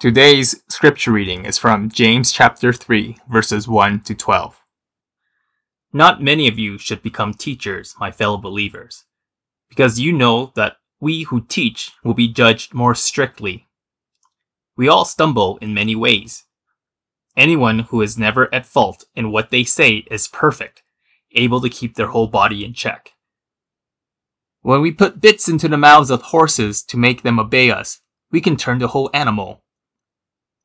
Today's 0.00 0.62
scripture 0.66 1.12
reading 1.12 1.44
is 1.44 1.58
from 1.58 1.90
James 1.90 2.32
chapter 2.32 2.72
3, 2.72 3.18
verses 3.28 3.68
1 3.68 4.00
to 4.04 4.14
12. 4.14 4.58
Not 5.92 6.22
many 6.22 6.48
of 6.48 6.58
you 6.58 6.78
should 6.78 7.02
become 7.02 7.34
teachers, 7.34 7.94
my 8.00 8.10
fellow 8.10 8.38
believers, 8.38 9.04
because 9.68 10.00
you 10.00 10.10
know 10.14 10.52
that 10.56 10.78
we 11.02 11.24
who 11.24 11.42
teach 11.42 11.92
will 12.02 12.14
be 12.14 12.32
judged 12.32 12.72
more 12.72 12.94
strictly. 12.94 13.68
We 14.74 14.88
all 14.88 15.04
stumble 15.04 15.58
in 15.58 15.74
many 15.74 15.94
ways. 15.94 16.44
Anyone 17.36 17.80
who 17.80 18.00
is 18.00 18.16
never 18.16 18.48
at 18.54 18.64
fault 18.64 19.04
in 19.14 19.30
what 19.30 19.50
they 19.50 19.64
say 19.64 20.06
is 20.10 20.28
perfect, 20.28 20.82
able 21.32 21.60
to 21.60 21.68
keep 21.68 21.96
their 21.96 22.08
whole 22.08 22.28
body 22.28 22.64
in 22.64 22.72
check. 22.72 23.12
When 24.62 24.80
we 24.80 24.92
put 24.92 25.20
bits 25.20 25.46
into 25.46 25.68
the 25.68 25.76
mouths 25.76 26.10
of 26.10 26.22
horses 26.22 26.82
to 26.84 26.96
make 26.96 27.20
them 27.20 27.38
obey 27.38 27.70
us, 27.70 28.00
we 28.30 28.40
can 28.40 28.56
turn 28.56 28.78
the 28.78 28.88
whole 28.88 29.10
animal 29.12 29.62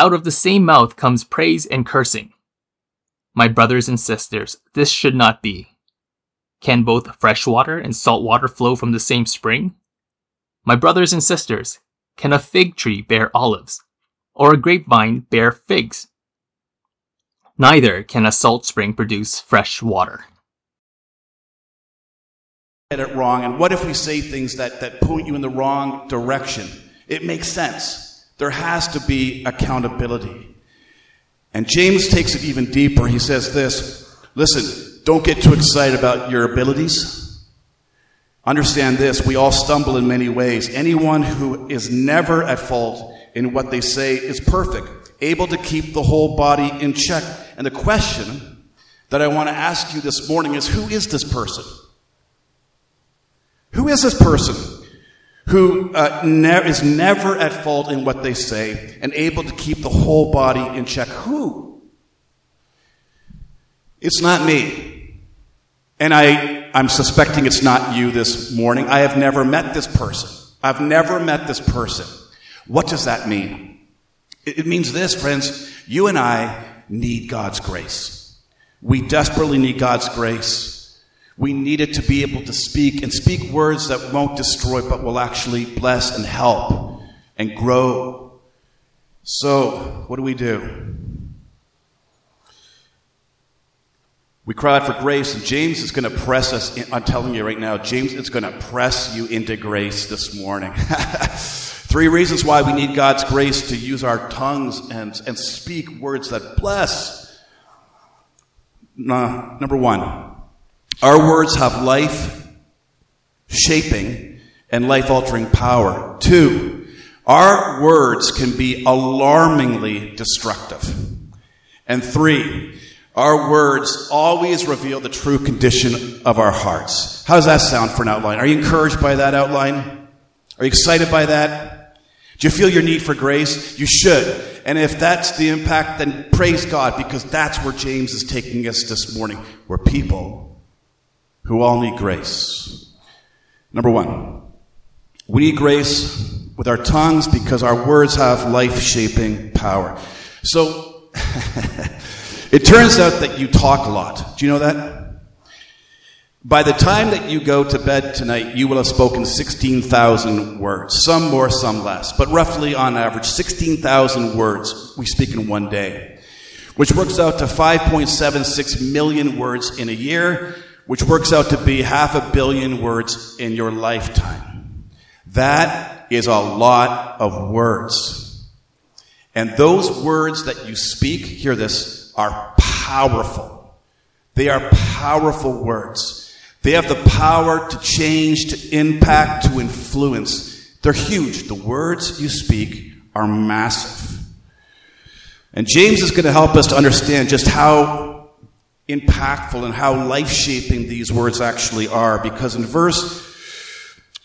Out 0.00 0.14
of 0.14 0.24
the 0.24 0.30
same 0.30 0.64
mouth 0.64 0.96
comes 0.96 1.24
praise 1.24 1.66
and 1.66 1.84
cursing. 1.84 2.32
My 3.34 3.48
brothers 3.48 3.86
and 3.86 4.00
sisters, 4.00 4.56
this 4.72 4.88
should 4.90 5.14
not 5.14 5.42
be. 5.42 5.76
Can 6.62 6.84
both 6.84 7.16
fresh 7.16 7.46
water 7.46 7.78
and 7.78 7.94
salt 7.94 8.22
water 8.22 8.48
flow 8.48 8.76
from 8.76 8.92
the 8.92 8.98
same 8.98 9.26
spring? 9.26 9.74
My 10.64 10.74
brothers 10.74 11.12
and 11.12 11.22
sisters, 11.22 11.80
can 12.16 12.32
a 12.32 12.38
fig 12.38 12.76
tree 12.76 13.02
bear 13.02 13.30
olives, 13.36 13.84
or 14.32 14.54
a 14.54 14.56
grapevine 14.56 15.26
bear 15.28 15.52
figs? 15.52 16.08
Neither 17.58 18.02
can 18.02 18.24
a 18.24 18.32
salt 18.32 18.64
spring 18.64 18.94
produce 18.94 19.38
fresh 19.38 19.82
water. 19.82 20.24
Get 22.90 23.00
it 23.00 23.14
wrong, 23.14 23.44
and 23.44 23.58
what 23.58 23.70
if 23.70 23.84
we 23.84 23.92
say 23.92 24.22
things 24.22 24.56
that, 24.56 24.80
that 24.80 25.02
point 25.02 25.26
you 25.26 25.34
in 25.34 25.42
the 25.42 25.50
wrong 25.50 26.08
direction? 26.08 26.68
It 27.06 27.22
makes 27.22 27.48
sense. 27.48 28.09
There 28.40 28.48
has 28.48 28.88
to 28.88 29.00
be 29.00 29.44
accountability. 29.44 30.56
And 31.52 31.68
James 31.68 32.08
takes 32.08 32.34
it 32.34 32.42
even 32.42 32.70
deeper. 32.70 33.06
He 33.06 33.18
says 33.18 33.52
this 33.52 34.16
listen, 34.34 35.02
don't 35.04 35.22
get 35.22 35.42
too 35.42 35.52
excited 35.52 35.98
about 35.98 36.30
your 36.30 36.50
abilities. 36.50 37.46
Understand 38.46 38.96
this 38.96 39.26
we 39.26 39.36
all 39.36 39.52
stumble 39.52 39.98
in 39.98 40.08
many 40.08 40.30
ways. 40.30 40.70
Anyone 40.70 41.22
who 41.22 41.68
is 41.68 41.90
never 41.90 42.42
at 42.42 42.58
fault 42.58 43.14
in 43.34 43.52
what 43.52 43.70
they 43.70 43.82
say 43.82 44.14
is 44.14 44.40
perfect, 44.40 45.12
able 45.20 45.46
to 45.46 45.58
keep 45.58 45.92
the 45.92 46.02
whole 46.02 46.34
body 46.34 46.70
in 46.82 46.94
check. 46.94 47.22
And 47.58 47.66
the 47.66 47.70
question 47.70 48.70
that 49.10 49.20
I 49.20 49.28
want 49.28 49.50
to 49.50 49.54
ask 49.54 49.94
you 49.94 50.00
this 50.00 50.30
morning 50.30 50.54
is 50.54 50.66
who 50.66 50.88
is 50.88 51.08
this 51.08 51.30
person? 51.30 51.64
Who 53.72 53.88
is 53.88 54.00
this 54.00 54.14
person? 54.18 54.79
Who 55.50 55.92
uh, 55.94 56.22
ne- 56.24 56.68
is 56.68 56.82
never 56.82 57.36
at 57.36 57.52
fault 57.52 57.90
in 57.90 58.04
what 58.04 58.22
they 58.22 58.34
say 58.34 58.96
and 59.02 59.12
able 59.14 59.42
to 59.42 59.52
keep 59.56 59.78
the 59.78 59.88
whole 59.88 60.30
body 60.30 60.60
in 60.78 60.84
check. 60.84 61.08
Who? 61.08 61.82
It's 64.00 64.22
not 64.22 64.46
me. 64.46 65.18
And 65.98 66.14
I, 66.14 66.70
I'm 66.72 66.88
suspecting 66.88 67.46
it's 67.46 67.62
not 67.62 67.96
you 67.96 68.12
this 68.12 68.52
morning. 68.52 68.86
I 68.86 69.00
have 69.00 69.18
never 69.18 69.44
met 69.44 69.74
this 69.74 69.88
person. 69.88 70.30
I've 70.62 70.80
never 70.80 71.18
met 71.18 71.48
this 71.48 71.60
person. 71.60 72.06
What 72.68 72.86
does 72.86 73.06
that 73.06 73.28
mean? 73.28 73.80
It, 74.44 74.60
it 74.60 74.66
means 74.66 74.92
this, 74.92 75.20
friends. 75.20 75.68
You 75.86 76.06
and 76.06 76.16
I 76.16 76.64
need 76.88 77.28
God's 77.28 77.58
grace. 77.58 78.38
We 78.80 79.02
desperately 79.02 79.58
need 79.58 79.78
God's 79.78 80.08
grace. 80.10 80.69
We 81.40 81.54
needed 81.54 81.94
to 81.94 82.02
be 82.02 82.20
able 82.20 82.42
to 82.42 82.52
speak 82.52 83.02
and 83.02 83.10
speak 83.10 83.50
words 83.50 83.88
that 83.88 84.12
won't 84.12 84.36
destroy, 84.36 84.86
but 84.86 85.02
will 85.02 85.18
actually 85.18 85.64
bless 85.64 86.14
and 86.14 86.26
help 86.26 87.00
and 87.38 87.56
grow. 87.56 88.42
So, 89.22 90.04
what 90.06 90.16
do 90.16 90.22
we 90.22 90.34
do? 90.34 90.96
We 94.44 94.52
cry 94.52 94.76
out 94.76 94.86
for 94.86 95.00
grace, 95.00 95.34
and 95.34 95.42
James 95.42 95.80
is 95.80 95.92
going 95.92 96.04
to 96.04 96.18
press 96.24 96.52
us. 96.52 96.76
In, 96.76 96.92
I'm 96.92 97.04
telling 97.04 97.34
you 97.34 97.42
right 97.42 97.58
now, 97.58 97.78
James 97.78 98.12
is 98.12 98.28
going 98.28 98.42
to 98.42 98.52
press 98.66 99.16
you 99.16 99.24
into 99.24 99.56
grace 99.56 100.06
this 100.06 100.38
morning. 100.38 100.74
Three 100.76 102.08
reasons 102.08 102.44
why 102.44 102.60
we 102.60 102.74
need 102.74 102.94
God's 102.94 103.24
grace 103.24 103.70
to 103.70 103.76
use 103.76 104.04
our 104.04 104.28
tongues 104.28 104.90
and, 104.90 105.18
and 105.26 105.38
speak 105.38 105.88
words 106.00 106.28
that 106.30 106.58
bless. 106.58 107.42
Number 108.94 109.78
one, 109.78 110.29
our 111.02 111.18
words 111.18 111.56
have 111.56 111.82
life 111.82 112.46
shaping 113.48 114.40
and 114.70 114.88
life 114.88 115.10
altering 115.10 115.46
power. 115.46 116.16
Two, 116.20 116.88
our 117.26 117.82
words 117.82 118.30
can 118.30 118.56
be 118.56 118.84
alarmingly 118.84 120.14
destructive. 120.16 120.82
And 121.86 122.04
three, 122.04 122.78
our 123.16 123.50
words 123.50 124.08
always 124.10 124.66
reveal 124.66 125.00
the 125.00 125.08
true 125.08 125.38
condition 125.38 126.22
of 126.24 126.38
our 126.38 126.52
hearts. 126.52 127.24
How 127.24 127.36
does 127.36 127.46
that 127.46 127.58
sound 127.58 127.90
for 127.90 128.02
an 128.02 128.08
outline? 128.08 128.38
Are 128.38 128.46
you 128.46 128.58
encouraged 128.58 129.00
by 129.00 129.16
that 129.16 129.34
outline? 129.34 130.08
Are 130.58 130.64
you 130.64 130.68
excited 130.68 131.10
by 131.10 131.26
that? 131.26 131.98
Do 132.38 132.46
you 132.46 132.50
feel 132.50 132.68
your 132.68 132.82
need 132.82 133.02
for 133.02 133.14
grace? 133.14 133.78
You 133.78 133.86
should. 133.86 134.46
And 134.64 134.78
if 134.78 134.98
that's 135.00 135.36
the 135.36 135.48
impact, 135.48 135.98
then 135.98 136.26
praise 136.30 136.64
God 136.66 136.96
because 136.96 137.24
that's 137.24 137.58
where 137.58 137.72
James 137.72 138.12
is 138.12 138.24
taking 138.24 138.66
us 138.66 138.84
this 138.88 139.16
morning. 139.16 139.38
We're 139.66 139.78
people 139.78 140.49
who 141.50 141.62
all 141.62 141.80
need 141.80 141.98
grace. 141.98 142.94
Number 143.72 143.90
one, 143.90 144.40
we 145.26 145.50
need 145.50 145.56
grace 145.56 146.48
with 146.56 146.68
our 146.68 146.76
tongues 146.76 147.26
because 147.26 147.64
our 147.64 147.88
words 147.88 148.14
have 148.14 148.48
life 148.52 148.78
shaping 148.78 149.50
power. 149.50 149.98
So, 150.44 151.10
it 152.52 152.64
turns 152.64 153.00
out 153.00 153.18
that 153.22 153.40
you 153.40 153.48
talk 153.48 153.88
a 153.88 153.90
lot. 153.90 154.38
Do 154.38 154.46
you 154.46 154.52
know 154.52 154.60
that? 154.60 155.22
By 156.44 156.62
the 156.62 156.70
time 156.70 157.10
that 157.10 157.28
you 157.28 157.40
go 157.40 157.64
to 157.64 157.80
bed 157.80 158.14
tonight, 158.14 158.54
you 158.54 158.68
will 158.68 158.76
have 158.76 158.86
spoken 158.86 159.26
16,000 159.26 160.60
words. 160.60 161.02
Some 161.02 161.32
more, 161.32 161.50
some 161.50 161.82
less. 161.82 162.12
But 162.12 162.28
roughly 162.28 162.76
on 162.76 162.96
average, 162.96 163.26
16,000 163.26 164.36
words 164.36 164.94
we 164.96 165.04
speak 165.04 165.30
in 165.30 165.48
one 165.48 165.68
day. 165.68 166.20
Which 166.76 166.92
works 166.92 167.18
out 167.18 167.40
to 167.40 167.46
5.76 167.46 168.92
million 168.92 169.36
words 169.36 169.76
in 169.80 169.88
a 169.88 169.92
year 169.92 170.54
which 170.86 171.02
works 171.02 171.32
out 171.32 171.50
to 171.50 171.64
be 171.64 171.82
half 171.82 172.14
a 172.14 172.32
billion 172.32 172.82
words 172.82 173.36
in 173.38 173.52
your 173.52 173.70
lifetime. 173.70 174.84
That 175.28 176.06
is 176.10 176.26
a 176.26 176.38
lot 176.38 177.20
of 177.20 177.50
words. 177.50 178.48
And 179.34 179.50
those 179.56 180.02
words 180.02 180.44
that 180.46 180.66
you 180.66 180.74
speak, 180.74 181.24
hear 181.24 181.54
this, 181.54 182.12
are 182.16 182.54
powerful. 182.58 183.74
They 184.34 184.48
are 184.48 184.68
powerful 184.70 185.62
words. 185.62 186.36
They 186.62 186.72
have 186.72 186.88
the 186.88 187.10
power 187.10 187.68
to 187.68 187.78
change, 187.78 188.50
to 188.50 188.76
impact, 188.76 189.46
to 189.46 189.60
influence. 189.60 190.76
They're 190.82 190.92
huge. 190.92 191.44
The 191.44 191.54
words 191.54 192.20
you 192.20 192.28
speak 192.28 192.92
are 193.14 193.26
massive. 193.26 194.18
And 195.52 195.66
James 195.66 196.02
is 196.02 196.10
going 196.10 196.24
to 196.24 196.32
help 196.32 196.54
us 196.54 196.68
to 196.68 196.76
understand 196.76 197.28
just 197.28 197.46
how 197.46 198.09
impactful 198.90 199.64
and 199.64 199.74
how 199.74 200.06
life 200.06 200.28
shaping 200.28 200.88
these 200.88 201.12
words 201.12 201.40
actually 201.40 201.88
are. 201.88 202.18
Because 202.22 202.54
in 202.54 202.64
verse, 202.64 203.26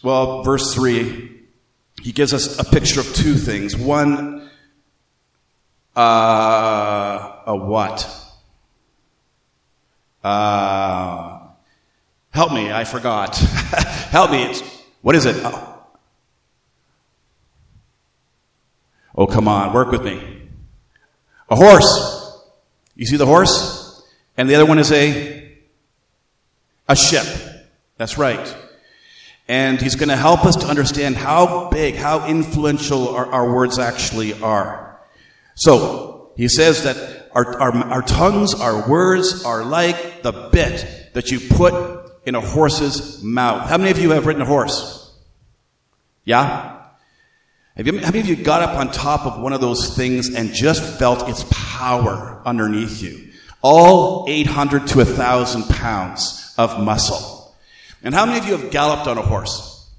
well, 0.04 0.44
verse 0.44 0.74
3, 0.74 1.32
he 2.02 2.12
gives 2.12 2.34
us 2.34 2.60
a 2.60 2.64
picture 2.64 3.00
of 3.00 3.14
two 3.14 3.36
things. 3.36 3.76
One, 3.76 4.34
Uh, 5.96 7.42
a 7.48 7.56
what? 7.56 8.06
Uh, 10.22 11.40
help 12.32 12.52
me, 12.52 12.70
I 12.72 12.84
forgot. 12.84 13.38
help 14.12 14.32
me. 14.32 14.44
It's, 14.44 14.62
what 15.02 15.16
is 15.16 15.26
it? 15.26 15.38
Oh. 15.38 15.88
oh, 19.16 19.28
come 19.28 19.48
on, 19.48 19.72
work 19.72 19.92
with 19.92 20.04
me. 20.04 20.50
A 21.50 21.56
horse. 21.56 22.42
You 22.96 23.06
see 23.06 23.18
the 23.18 23.26
horse? 23.26 23.75
And 24.38 24.50
the 24.50 24.56
other 24.56 24.66
one 24.66 24.80
is 24.80 24.92
a, 24.92 25.52
a 26.88 26.96
ship. 26.96 27.26
That's 27.98 28.18
right. 28.18 28.56
And 29.48 29.82
he's 29.82 29.96
going 29.96 30.10
to 30.10 30.18
help 30.18 30.46
us 30.46 30.56
to 30.58 30.68
understand 30.68 31.16
how 31.16 31.70
big, 31.70 31.96
how 31.96 32.28
influential 32.28 33.10
our, 33.10 33.28
our 33.28 33.54
words 33.54 33.80
actually 33.80 34.34
are. 34.42 35.00
So, 35.56 36.32
he 36.36 36.50
says 36.50 36.84
that 36.84 37.30
our, 37.32 37.62
our, 37.62 37.76
our 37.76 38.02
tongues, 38.02 38.54
our 38.54 38.90
words 38.90 39.46
are 39.46 39.64
like 39.64 40.24
the 40.24 40.50
bit 40.52 41.12
that 41.14 41.32
you 41.32 41.40
put 41.40 42.12
in 42.26 42.36
a 42.36 42.42
horse's 42.42 43.24
mouth. 43.24 43.70
How 43.70 43.78
many 43.78 43.92
of 43.92 44.00
you 44.00 44.12
have 44.12 44.26
ridden 44.26 44.42
a 44.42 44.46
horse? 44.46 45.14
Yeah? 46.26 46.82
Have 47.78 47.88
you, 47.88 48.00
how 48.00 48.08
many 48.08 48.20
of 48.20 48.28
you 48.28 48.36
got 48.36 48.62
up 48.64 48.78
on 48.78 48.92
top 48.92 49.26
of 49.26 49.42
one 49.42 49.54
of 49.54 49.62
those 49.62 49.96
things 49.96 50.34
and 50.34 50.54
just 50.54 50.98
felt 50.98 51.30
its 51.30 51.46
power 51.52 52.42
underneath 52.46 53.02
you? 53.02 53.32
All 53.68 54.26
800 54.28 54.86
to 54.90 54.98
1,000 55.00 55.64
pounds 55.64 56.54
of 56.56 56.80
muscle. 56.80 57.52
And 58.04 58.14
how 58.14 58.28
many 58.28 58.38
of 58.38 58.46
you 58.46 58.56
have 58.56 58.70
galloped 58.70 59.08
on 59.08 59.18
a 59.18 59.24
horse? 59.24 59.90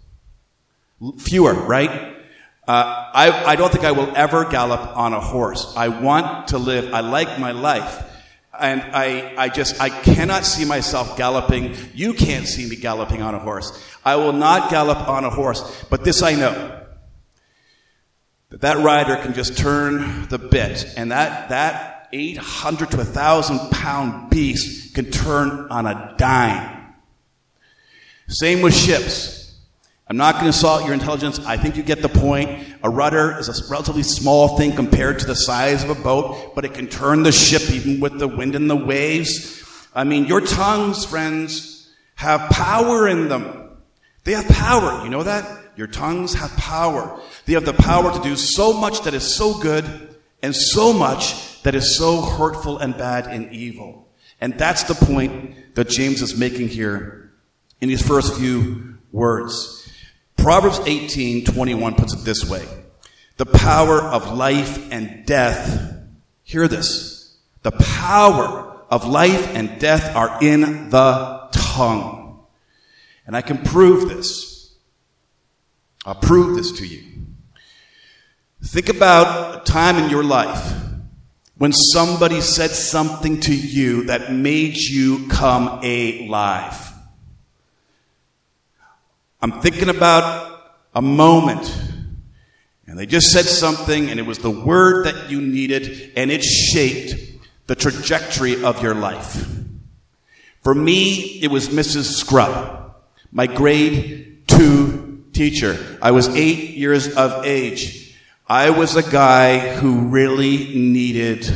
Fewer, 1.18 1.52
right? 1.52 1.90
Uh, 2.68 3.10
I, 3.12 3.42
I 3.44 3.56
don't 3.56 3.72
think 3.72 3.84
I 3.84 3.90
will 3.90 4.16
ever 4.16 4.44
gallop 4.44 4.96
on 4.96 5.14
a 5.14 5.18
horse. 5.18 5.74
I 5.76 5.88
want 5.88 6.48
to 6.48 6.58
live. 6.58 6.94
I 6.94 7.00
like 7.00 7.40
my 7.40 7.50
life. 7.50 8.04
And 8.56 8.82
I, 8.82 9.34
I 9.36 9.48
just, 9.48 9.80
I 9.80 9.88
cannot 9.88 10.44
see 10.44 10.64
myself 10.64 11.16
galloping. 11.16 11.74
You 11.92 12.14
can't 12.14 12.46
see 12.46 12.68
me 12.68 12.76
galloping 12.76 13.20
on 13.20 13.34
a 13.34 13.40
horse. 13.40 13.84
I 14.04 14.14
will 14.14 14.32
not 14.32 14.70
gallop 14.70 15.08
on 15.08 15.24
a 15.24 15.30
horse. 15.30 15.84
But 15.90 16.04
this 16.04 16.22
I 16.22 16.36
know. 16.36 16.82
That 18.50 18.60
that 18.60 18.84
rider 18.84 19.16
can 19.16 19.34
just 19.34 19.58
turn 19.58 20.28
the 20.28 20.38
bit 20.38 20.94
and 20.96 21.10
that, 21.10 21.48
that 21.48 21.95
800 22.12 22.90
to 22.92 22.96
1,000 22.98 23.70
pound 23.70 24.30
beast 24.30 24.94
can 24.94 25.10
turn 25.10 25.68
on 25.70 25.86
a 25.86 26.14
dime. 26.16 26.94
Same 28.28 28.62
with 28.62 28.74
ships. 28.74 29.54
I'm 30.08 30.16
not 30.16 30.34
going 30.34 30.44
to 30.44 30.48
insult 30.48 30.84
your 30.84 30.94
intelligence. 30.94 31.40
I 31.44 31.56
think 31.56 31.76
you 31.76 31.82
get 31.82 32.00
the 32.00 32.08
point. 32.08 32.64
A 32.84 32.90
rudder 32.90 33.36
is 33.38 33.48
a 33.48 33.70
relatively 33.70 34.04
small 34.04 34.56
thing 34.56 34.72
compared 34.72 35.18
to 35.18 35.26
the 35.26 35.34
size 35.34 35.82
of 35.82 35.90
a 35.90 36.00
boat, 36.00 36.54
but 36.54 36.64
it 36.64 36.74
can 36.74 36.86
turn 36.86 37.24
the 37.24 37.32
ship 37.32 37.70
even 37.70 37.98
with 38.00 38.18
the 38.18 38.28
wind 38.28 38.54
and 38.54 38.70
the 38.70 38.76
waves. 38.76 39.88
I 39.94 40.04
mean, 40.04 40.26
your 40.26 40.40
tongues, 40.40 41.04
friends, 41.04 41.92
have 42.14 42.48
power 42.50 43.08
in 43.08 43.28
them. 43.28 43.70
They 44.22 44.32
have 44.32 44.46
power. 44.48 45.02
You 45.02 45.10
know 45.10 45.24
that? 45.24 45.44
Your 45.76 45.88
tongues 45.88 46.34
have 46.34 46.56
power. 46.56 47.20
They 47.44 47.54
have 47.54 47.64
the 47.64 47.74
power 47.74 48.12
to 48.12 48.22
do 48.22 48.36
so 48.36 48.72
much 48.72 49.02
that 49.02 49.14
is 49.14 49.34
so 49.34 49.58
good 49.58 49.84
and 50.42 50.54
so 50.54 50.92
much 50.92 51.55
that 51.66 51.74
is 51.74 51.96
so 51.96 52.20
hurtful 52.22 52.78
and 52.78 52.96
bad 52.96 53.26
and 53.26 53.52
evil. 53.52 54.06
And 54.40 54.56
that's 54.56 54.84
the 54.84 54.94
point 54.94 55.74
that 55.74 55.88
James 55.88 56.22
is 56.22 56.38
making 56.38 56.68
here 56.68 57.32
in 57.80 57.88
these 57.88 58.06
first 58.06 58.38
few 58.38 58.98
words. 59.10 59.92
Proverbs 60.36 60.78
18 60.86 61.44
21 61.44 61.96
puts 61.96 62.14
it 62.14 62.24
this 62.24 62.48
way 62.48 62.64
The 63.36 63.46
power 63.46 64.00
of 64.00 64.32
life 64.32 64.92
and 64.92 65.26
death, 65.26 65.92
hear 66.44 66.68
this, 66.68 67.36
the 67.62 67.72
power 67.72 68.84
of 68.88 69.04
life 69.04 69.52
and 69.56 69.80
death 69.80 70.14
are 70.14 70.38
in 70.40 70.90
the 70.90 71.48
tongue. 71.50 72.46
And 73.26 73.36
I 73.36 73.40
can 73.40 73.58
prove 73.58 74.08
this. 74.08 74.72
I'll 76.04 76.14
prove 76.14 76.54
this 76.54 76.70
to 76.78 76.86
you. 76.86 77.02
Think 78.62 78.88
about 78.88 79.62
a 79.62 79.64
time 79.64 79.96
in 79.96 80.10
your 80.10 80.22
life 80.22 80.84
when 81.58 81.72
somebody 81.72 82.40
said 82.40 82.70
something 82.70 83.40
to 83.40 83.54
you 83.54 84.04
that 84.04 84.32
made 84.32 84.76
you 84.76 85.26
come 85.28 85.80
alive. 85.82 86.92
I'm 89.40 89.60
thinking 89.60 89.88
about 89.88 90.60
a 90.94 91.02
moment. 91.02 91.82
And 92.86 92.98
they 92.98 93.06
just 93.06 93.32
said 93.32 93.46
something, 93.46 94.10
and 94.10 94.20
it 94.20 94.24
was 94.24 94.38
the 94.38 94.50
word 94.50 95.06
that 95.06 95.30
you 95.30 95.40
needed, 95.40 96.12
and 96.16 96.30
it 96.30 96.42
shaped 96.44 97.14
the 97.66 97.74
trajectory 97.74 98.62
of 98.62 98.82
your 98.82 98.94
life. 98.94 99.46
For 100.62 100.74
me, 100.74 101.40
it 101.42 101.50
was 101.50 101.68
Mrs. 101.68 102.04
Scrub, 102.16 102.94
my 103.32 103.46
grade 103.46 104.42
two 104.46 105.24
teacher. 105.32 105.98
I 106.00 106.10
was 106.12 106.28
eight 106.28 106.70
years 106.76 107.14
of 107.14 107.44
age. 107.44 108.05
I 108.48 108.70
was 108.70 108.94
a 108.94 109.02
guy 109.02 109.75
who 109.75 110.08
really 110.08 110.72
needed 110.78 111.50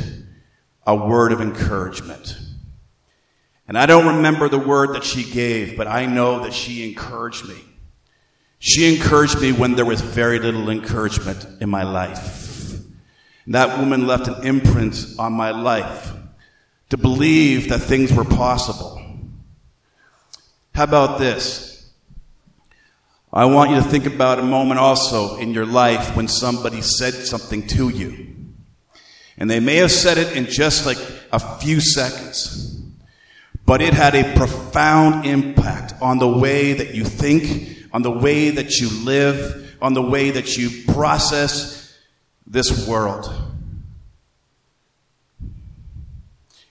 a 0.84 0.96
word 0.96 1.30
of 1.30 1.40
encouragement. 1.40 2.36
And 3.68 3.78
I 3.78 3.86
don't 3.86 4.16
remember 4.16 4.48
the 4.48 4.58
word 4.58 4.94
that 4.94 5.04
she 5.04 5.22
gave, 5.22 5.76
but 5.76 5.86
I 5.86 6.06
know 6.06 6.40
that 6.40 6.52
she 6.52 6.88
encouraged 6.88 7.48
me. 7.48 7.54
She 8.58 8.92
encouraged 8.92 9.40
me 9.40 9.52
when 9.52 9.76
there 9.76 9.84
was 9.84 10.00
very 10.00 10.40
little 10.40 10.68
encouragement 10.68 11.46
in 11.60 11.70
my 11.70 11.84
life. 11.84 12.76
That 13.46 13.78
woman 13.78 14.08
left 14.08 14.26
an 14.26 14.44
imprint 14.44 15.14
on 15.16 15.32
my 15.32 15.52
life 15.52 16.12
to 16.88 16.96
believe 16.96 17.68
that 17.68 17.78
things 17.78 18.12
were 18.12 18.24
possible. 18.24 19.00
How 20.74 20.84
about 20.84 21.20
this? 21.20 21.69
I 23.32 23.44
want 23.44 23.70
you 23.70 23.76
to 23.76 23.82
think 23.82 24.06
about 24.06 24.38
a 24.38 24.42
moment 24.42 24.80
also 24.80 25.36
in 25.36 25.54
your 25.54 25.66
life 25.66 26.16
when 26.16 26.28
somebody 26.28 26.82
said 26.82 27.14
something 27.14 27.66
to 27.68 27.88
you. 27.88 28.34
And 29.38 29.50
they 29.50 29.60
may 29.60 29.76
have 29.76 29.92
said 29.92 30.18
it 30.18 30.36
in 30.36 30.46
just 30.46 30.84
like 30.84 30.98
a 31.32 31.38
few 31.58 31.80
seconds, 31.80 32.82
but 33.64 33.80
it 33.80 33.94
had 33.94 34.14
a 34.14 34.36
profound 34.36 35.24
impact 35.26 35.94
on 36.02 36.18
the 36.18 36.28
way 36.28 36.72
that 36.72 36.94
you 36.94 37.04
think 37.04 37.70
on 37.92 38.02
the 38.02 38.10
way 38.10 38.50
that 38.50 38.78
you 38.78 38.88
live, 39.04 39.76
on 39.82 39.94
the 39.94 40.02
way 40.02 40.30
that 40.30 40.56
you 40.56 40.92
process 40.92 41.96
this 42.46 42.86
world. 42.86 43.32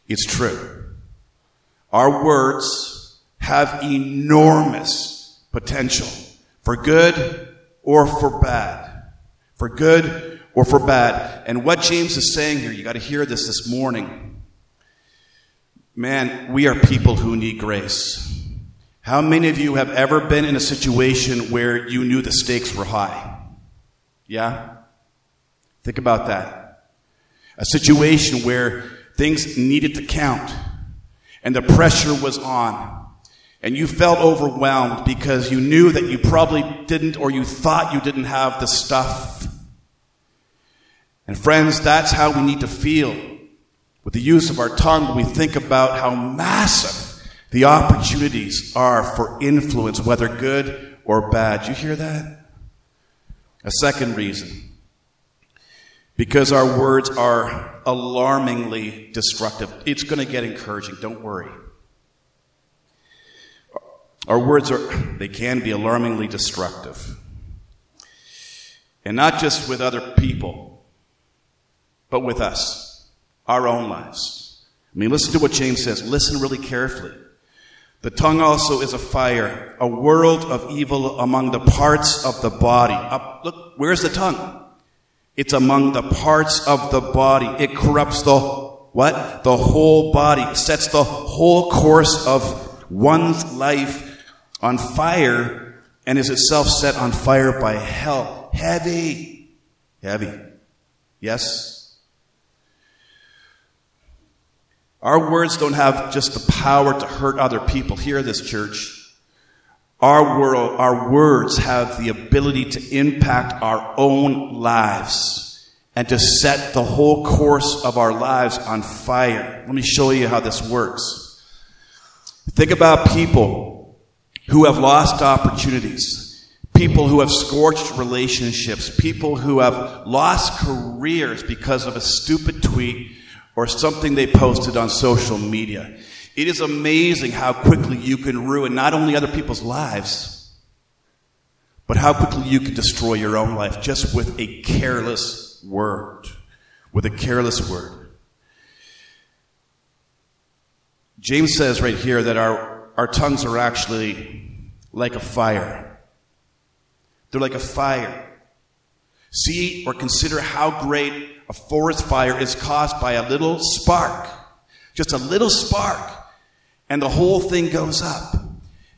It's 0.08 0.26
true. 0.26 0.86
Our 1.92 2.24
words 2.24 3.20
have 3.40 3.84
enormous 3.84 5.40
potential 5.52 6.08
for 6.70 6.76
good 6.76 7.48
or 7.82 8.06
for 8.06 8.40
bad. 8.40 9.02
For 9.56 9.70
good 9.70 10.40
or 10.54 10.64
for 10.64 10.78
bad. 10.78 11.48
And 11.48 11.64
what 11.66 11.82
James 11.82 12.16
is 12.16 12.36
saying 12.36 12.60
here, 12.60 12.72
you 12.72 12.84
got 12.84 12.94
to 12.94 13.00
hear 13.00 13.26
this 13.26 13.48
this 13.48 13.68
morning. 13.68 14.44
Man, 15.96 16.54
we 16.54 16.68
are 16.68 16.76
people 16.76 17.16
who 17.16 17.36
need 17.36 17.58
grace. 17.58 18.40
How 19.02 19.20
many 19.20 19.50
of 19.50 19.58
you 19.58 19.74
have 19.76 19.90
ever 19.90 20.22
been 20.22 20.46
in 20.46 20.56
a 20.56 20.60
situation 20.60 21.50
where 21.50 21.88
you 21.88 22.06
knew 22.06 22.22
the 22.22 22.32
stakes 22.32 22.76
were 22.76 22.86
high? 22.86 23.40
Yeah? 24.28 24.76
Think 25.84 25.98
about 25.98 26.28
that. 26.28 26.92
A 27.58 27.66
situation 27.66 28.46
where 28.46 28.84
things 29.18 29.58
needed 29.58 29.96
to 29.96 30.06
count 30.06 30.54
and 31.42 31.56
the 31.56 31.64
pressure 31.64 32.14
was 32.14 32.38
on 32.38 33.09
and 33.62 33.76
you 33.76 33.88
felt 33.88 34.20
overwhelmed 34.20 35.06
because 35.06 35.52
you 35.52 35.60
knew 35.60 35.92
that 35.92 36.06
you 36.06 36.18
probably 36.18 36.64
didn't 36.88 37.18
or 37.18 37.30
you 37.30 37.44
thought 37.44 37.94
you 37.94 38.02
didn't 38.02 38.24
have 38.26 38.60
the 38.60 38.68
stuff. 38.68 39.48
And 41.28 41.38
friends, 41.38 41.82
that's 41.82 42.12
how 42.12 42.32
we 42.32 42.42
need 42.42 42.62
to 42.62 42.68
feel 42.68 43.16
with 44.04 44.14
the 44.14 44.22
use 44.22 44.50
of 44.50 44.60
our 44.60 44.76
tongue 44.76 45.08
when 45.08 45.18
we 45.18 45.24
think 45.32 45.56
about 45.56 46.00
how 46.00 46.16
massive 46.16 47.22
the 47.52 47.66
opportunities 47.66 48.76
are 48.76 49.04
for 49.16 49.38
influence, 49.42 50.00
whether 50.00 50.28
good 50.28 50.98
or 51.04 51.30
bad. 51.30 51.68
You 51.68 51.74
hear 51.74 51.96
that? 51.96 52.46
A 53.64 53.72
second 53.82 54.16
reason. 54.16 54.72
Because 56.16 56.52
our 56.52 56.80
words 56.80 57.10
are 57.10 57.82
alarmingly 57.86 59.10
destructive. 59.14 59.72
It's 59.86 60.04
going 60.04 60.26
to 60.26 60.32
get 60.32 60.44
encouraging, 60.44 60.98
don't 61.02 61.22
worry. 61.22 61.50
Our 64.30 64.38
words 64.38 64.70
are, 64.70 64.78
they 65.18 65.28
can 65.28 65.60
be 65.60 65.72
alarmingly 65.72 66.28
destructive. 66.28 67.18
And 69.04 69.16
not 69.16 69.40
just 69.40 69.68
with 69.68 69.82
other 69.82 70.14
people, 70.18 70.86
but 72.12 72.20
with 72.20 72.40
us, 72.40 73.10
our 73.48 73.68
own 73.68 73.90
lives. 73.90 74.66
I 74.94 75.00
mean, 75.00 75.10
listen 75.10 75.34
to 75.34 75.40
what 75.40 75.52
James 75.52 75.84
says. 75.84 76.08
Listen 76.08 76.40
really 76.40 76.60
carefully. 76.60 77.14
The 78.02 78.12
tongue 78.12 78.40
also 78.40 78.82
is 78.82 78.94
a 78.94 79.00
fire, 79.00 79.76
a 79.80 79.88
world 79.88 80.46
of 80.46 80.70
evil 80.72 81.20
among 81.20 81.50
the 81.50 81.60
parts 81.60 82.24
of 82.24 82.40
the 82.44 82.52
body. 82.52 82.94
Up, 82.94 83.42
look, 83.44 83.74
where's 83.78 84.04
the 84.04 84.10
tongue? 84.10 84.64
It's 85.36 85.54
among 85.54 85.94
the 85.94 86.04
parts 86.04 86.68
of 86.68 86.92
the 86.92 87.02
body. 87.02 87.48
It 87.64 87.76
corrupts 87.76 88.22
the 88.22 88.40
what? 88.40 89.44
The 89.44 89.58
whole 89.58 90.14
body. 90.14 90.54
Sets 90.56 90.88
the 90.90 91.04
whole 91.04 91.72
course 91.72 92.28
of 92.28 92.92
one's 92.92 93.44
life 93.54 94.09
on 94.62 94.78
fire 94.78 95.82
and 96.06 96.18
is 96.18 96.30
itself 96.30 96.68
set 96.68 96.96
on 96.96 97.12
fire 97.12 97.60
by 97.60 97.74
hell. 97.74 98.50
Heavy. 98.54 99.52
Heavy. 100.02 100.32
Yes? 101.20 101.98
Our 105.02 105.32
words 105.32 105.58
don't 105.58 105.74
have 105.74 106.14
just 106.14 106.34
the 106.34 106.52
power 106.52 107.00
to 107.00 107.06
hurt 107.06 107.40
other 107.40 107.60
people. 107.60 107.96
Hear 107.96 108.22
this, 108.22 108.42
church. 108.42 108.96
Our, 110.02 110.40
world, 110.40 110.80
our 110.80 111.12
words 111.12 111.58
have 111.58 112.02
the 112.02 112.10
ability 112.10 112.66
to 112.72 112.96
impact 112.96 113.62
our 113.62 113.94
own 113.98 114.54
lives 114.54 115.70
and 115.96 116.08
to 116.08 116.18
set 116.18 116.74
the 116.74 116.84
whole 116.84 117.26
course 117.26 117.84
of 117.84 117.98
our 117.98 118.14
lives 118.14 118.58
on 118.58 118.82
fire. 118.82 119.64
Let 119.66 119.76
me 119.76 119.82
show 119.82 120.12
you 120.12 120.28
how 120.28 120.40
this 120.40 120.62
works. 120.68 121.26
Think 122.52 122.72
about 122.72 123.10
people 123.10 123.69
who 124.50 124.66
have 124.66 124.78
lost 124.78 125.22
opportunities, 125.22 126.48
people 126.74 127.08
who 127.08 127.20
have 127.20 127.32
scorched 127.32 127.98
relationships, 127.98 128.96
people 129.00 129.36
who 129.36 129.60
have 129.60 130.08
lost 130.08 130.66
careers 130.66 131.44
because 131.44 131.86
of 131.86 131.96
a 131.96 132.02
stupid 132.02 132.64
tweet 132.64 133.12
or 133.56 133.68
something 133.68 134.16
they 134.16 134.28
posted 134.28 134.78
on 134.78 134.90
social 134.90 135.38
media. 135.38 136.00
It 136.36 136.48
is 136.48 136.62
amazing 136.62 137.32
how 137.32 137.54
quickly 137.54 137.98
you 137.98 138.18
can 138.18 138.48
ruin 138.48 138.74
not 138.74 138.94
only 138.94 139.16
other 139.16 139.28
people's 139.28 139.62
lives, 139.62 140.40
but 141.86 141.98
how 141.98 142.14
quickly 142.14 142.48
you 142.48 142.60
can 142.60 142.74
destroy 142.74 143.16
your 143.16 143.36
own 143.36 143.56
life 143.56 143.82
just 143.82 144.16
with 144.16 144.40
a 144.40 144.62
careless 144.62 145.62
word. 145.68 146.28
With 146.94 147.06
a 147.06 147.10
careless 147.10 147.70
word. 147.70 148.12
James 151.20 151.56
says 151.56 151.82
right 151.82 151.96
here 151.96 152.24
that 152.24 152.38
our, 152.38 152.79
our 153.00 153.08
tongues 153.08 153.46
are 153.46 153.58
actually 153.58 154.52
like 154.92 155.16
a 155.16 155.22
fire. 155.22 156.02
They're 157.32 157.40
like 157.40 157.54
a 157.54 157.58
fire. 157.58 158.30
See 159.32 159.86
or 159.88 159.94
consider 159.94 160.42
how 160.42 160.82
great 160.82 161.14
a 161.48 161.54
forest 161.54 162.04
fire 162.04 162.38
is 162.38 162.56
caused 162.56 163.00
by 163.00 163.14
a 163.14 163.30
little 163.30 163.58
spark. 163.58 164.28
Just 164.96 165.14
a 165.14 165.18
little 165.18 165.50
spark 165.50 166.12
and 166.90 167.02
the 167.02 167.08
whole 167.08 167.40
thing 167.40 167.70
goes 167.70 168.02
up. 168.02 168.36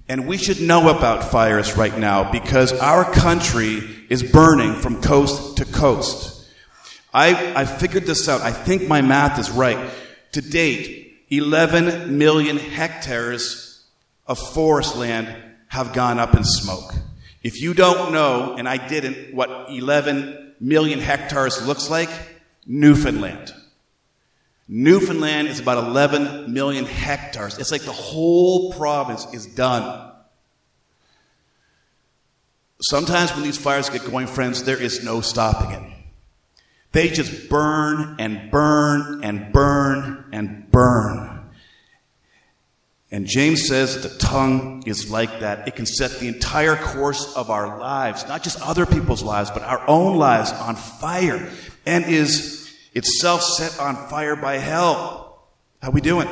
And 0.10 0.28
we 0.28 0.40
should 0.40 0.62
know 0.62 0.90
about 0.90 1.26
fires 1.26 1.78
right 1.78 1.96
now 1.96 2.32
because 2.32 2.74
our 2.74 3.06
country 3.06 3.84
is 4.10 4.24
burning 4.24 4.82
from 4.82 5.04
coast 5.04 5.58
to 5.58 5.66
coast. 5.66 6.50
I, 7.14 7.54
I 7.56 7.66
figured 7.66 8.08
this 8.08 8.28
out. 8.28 8.42
I 8.42 8.52
think 8.52 8.88
my 8.88 9.04
math 9.04 9.38
is 9.38 9.52
right. 9.52 9.92
To 10.32 10.42
date, 10.42 11.28
11 11.30 12.18
million 12.18 12.58
hectares 12.58 13.71
of 14.32 14.40
forest 14.40 14.96
land 14.96 15.28
have 15.68 15.92
gone 15.92 16.18
up 16.18 16.36
in 16.36 16.44
smoke. 16.46 16.94
If 17.44 17.62
you 17.62 17.74
don't 17.74 18.14
know, 18.14 18.56
and 18.58 18.68
I 18.68 18.78
didn't, 18.88 19.36
what 19.36 19.68
11 19.70 20.56
million 20.62 21.00
hectares 21.00 21.66
looks 21.68 21.90
like, 21.90 22.10
Newfoundland. 22.66 23.54
Newfoundland 24.70 25.50
is 25.50 25.60
about 25.60 25.84
11 25.84 26.54
million 26.54 26.86
hectares. 26.86 27.60
It's 27.60 27.74
like 27.74 27.82
the 27.82 27.92
whole 27.92 28.72
province 28.72 29.28
is 29.34 29.48
done. 29.48 30.14
Sometimes 32.84 33.34
when 33.34 33.44
these 33.44 33.58
fires 33.58 33.90
get 33.90 34.10
going, 34.10 34.28
friends, 34.28 34.64
there 34.64 34.82
is 34.82 35.04
no 35.04 35.20
stopping 35.20 35.72
it. 35.72 35.94
They 36.94 37.10
just 37.10 37.50
burn 37.50 38.16
and 38.18 38.50
burn 38.50 39.26
and 39.26 39.52
burn 39.52 40.30
and 40.32 40.72
burn. 40.72 41.41
And 43.12 43.28
James 43.28 43.68
says 43.68 44.02
the 44.02 44.18
tongue 44.18 44.84
is 44.86 45.12
like 45.12 45.42
that. 45.42 45.68
It 45.68 45.76
can 45.76 45.86
set 45.86 46.12
the 46.20 46.30
entire 46.30 46.78
course 46.78 47.36
of 47.36 47.50
our 47.50 47.78
lives, 47.78 48.26
not 48.28 48.42
just 48.42 48.62
other 48.62 48.86
people's 48.86 49.22
lives, 49.22 49.52
but 49.52 49.64
our 49.64 49.86
own 49.88 50.18
lives 50.18 50.52
on 50.54 50.78
fire 50.78 51.52
and 51.86 52.06
is 52.06 52.74
itself 52.94 53.42
set 53.42 53.80
on 53.80 53.96
fire 54.08 54.38
by 54.38 54.58
hell. 54.58 55.50
How 55.82 55.92
we 55.92 56.00
doing? 56.00 56.28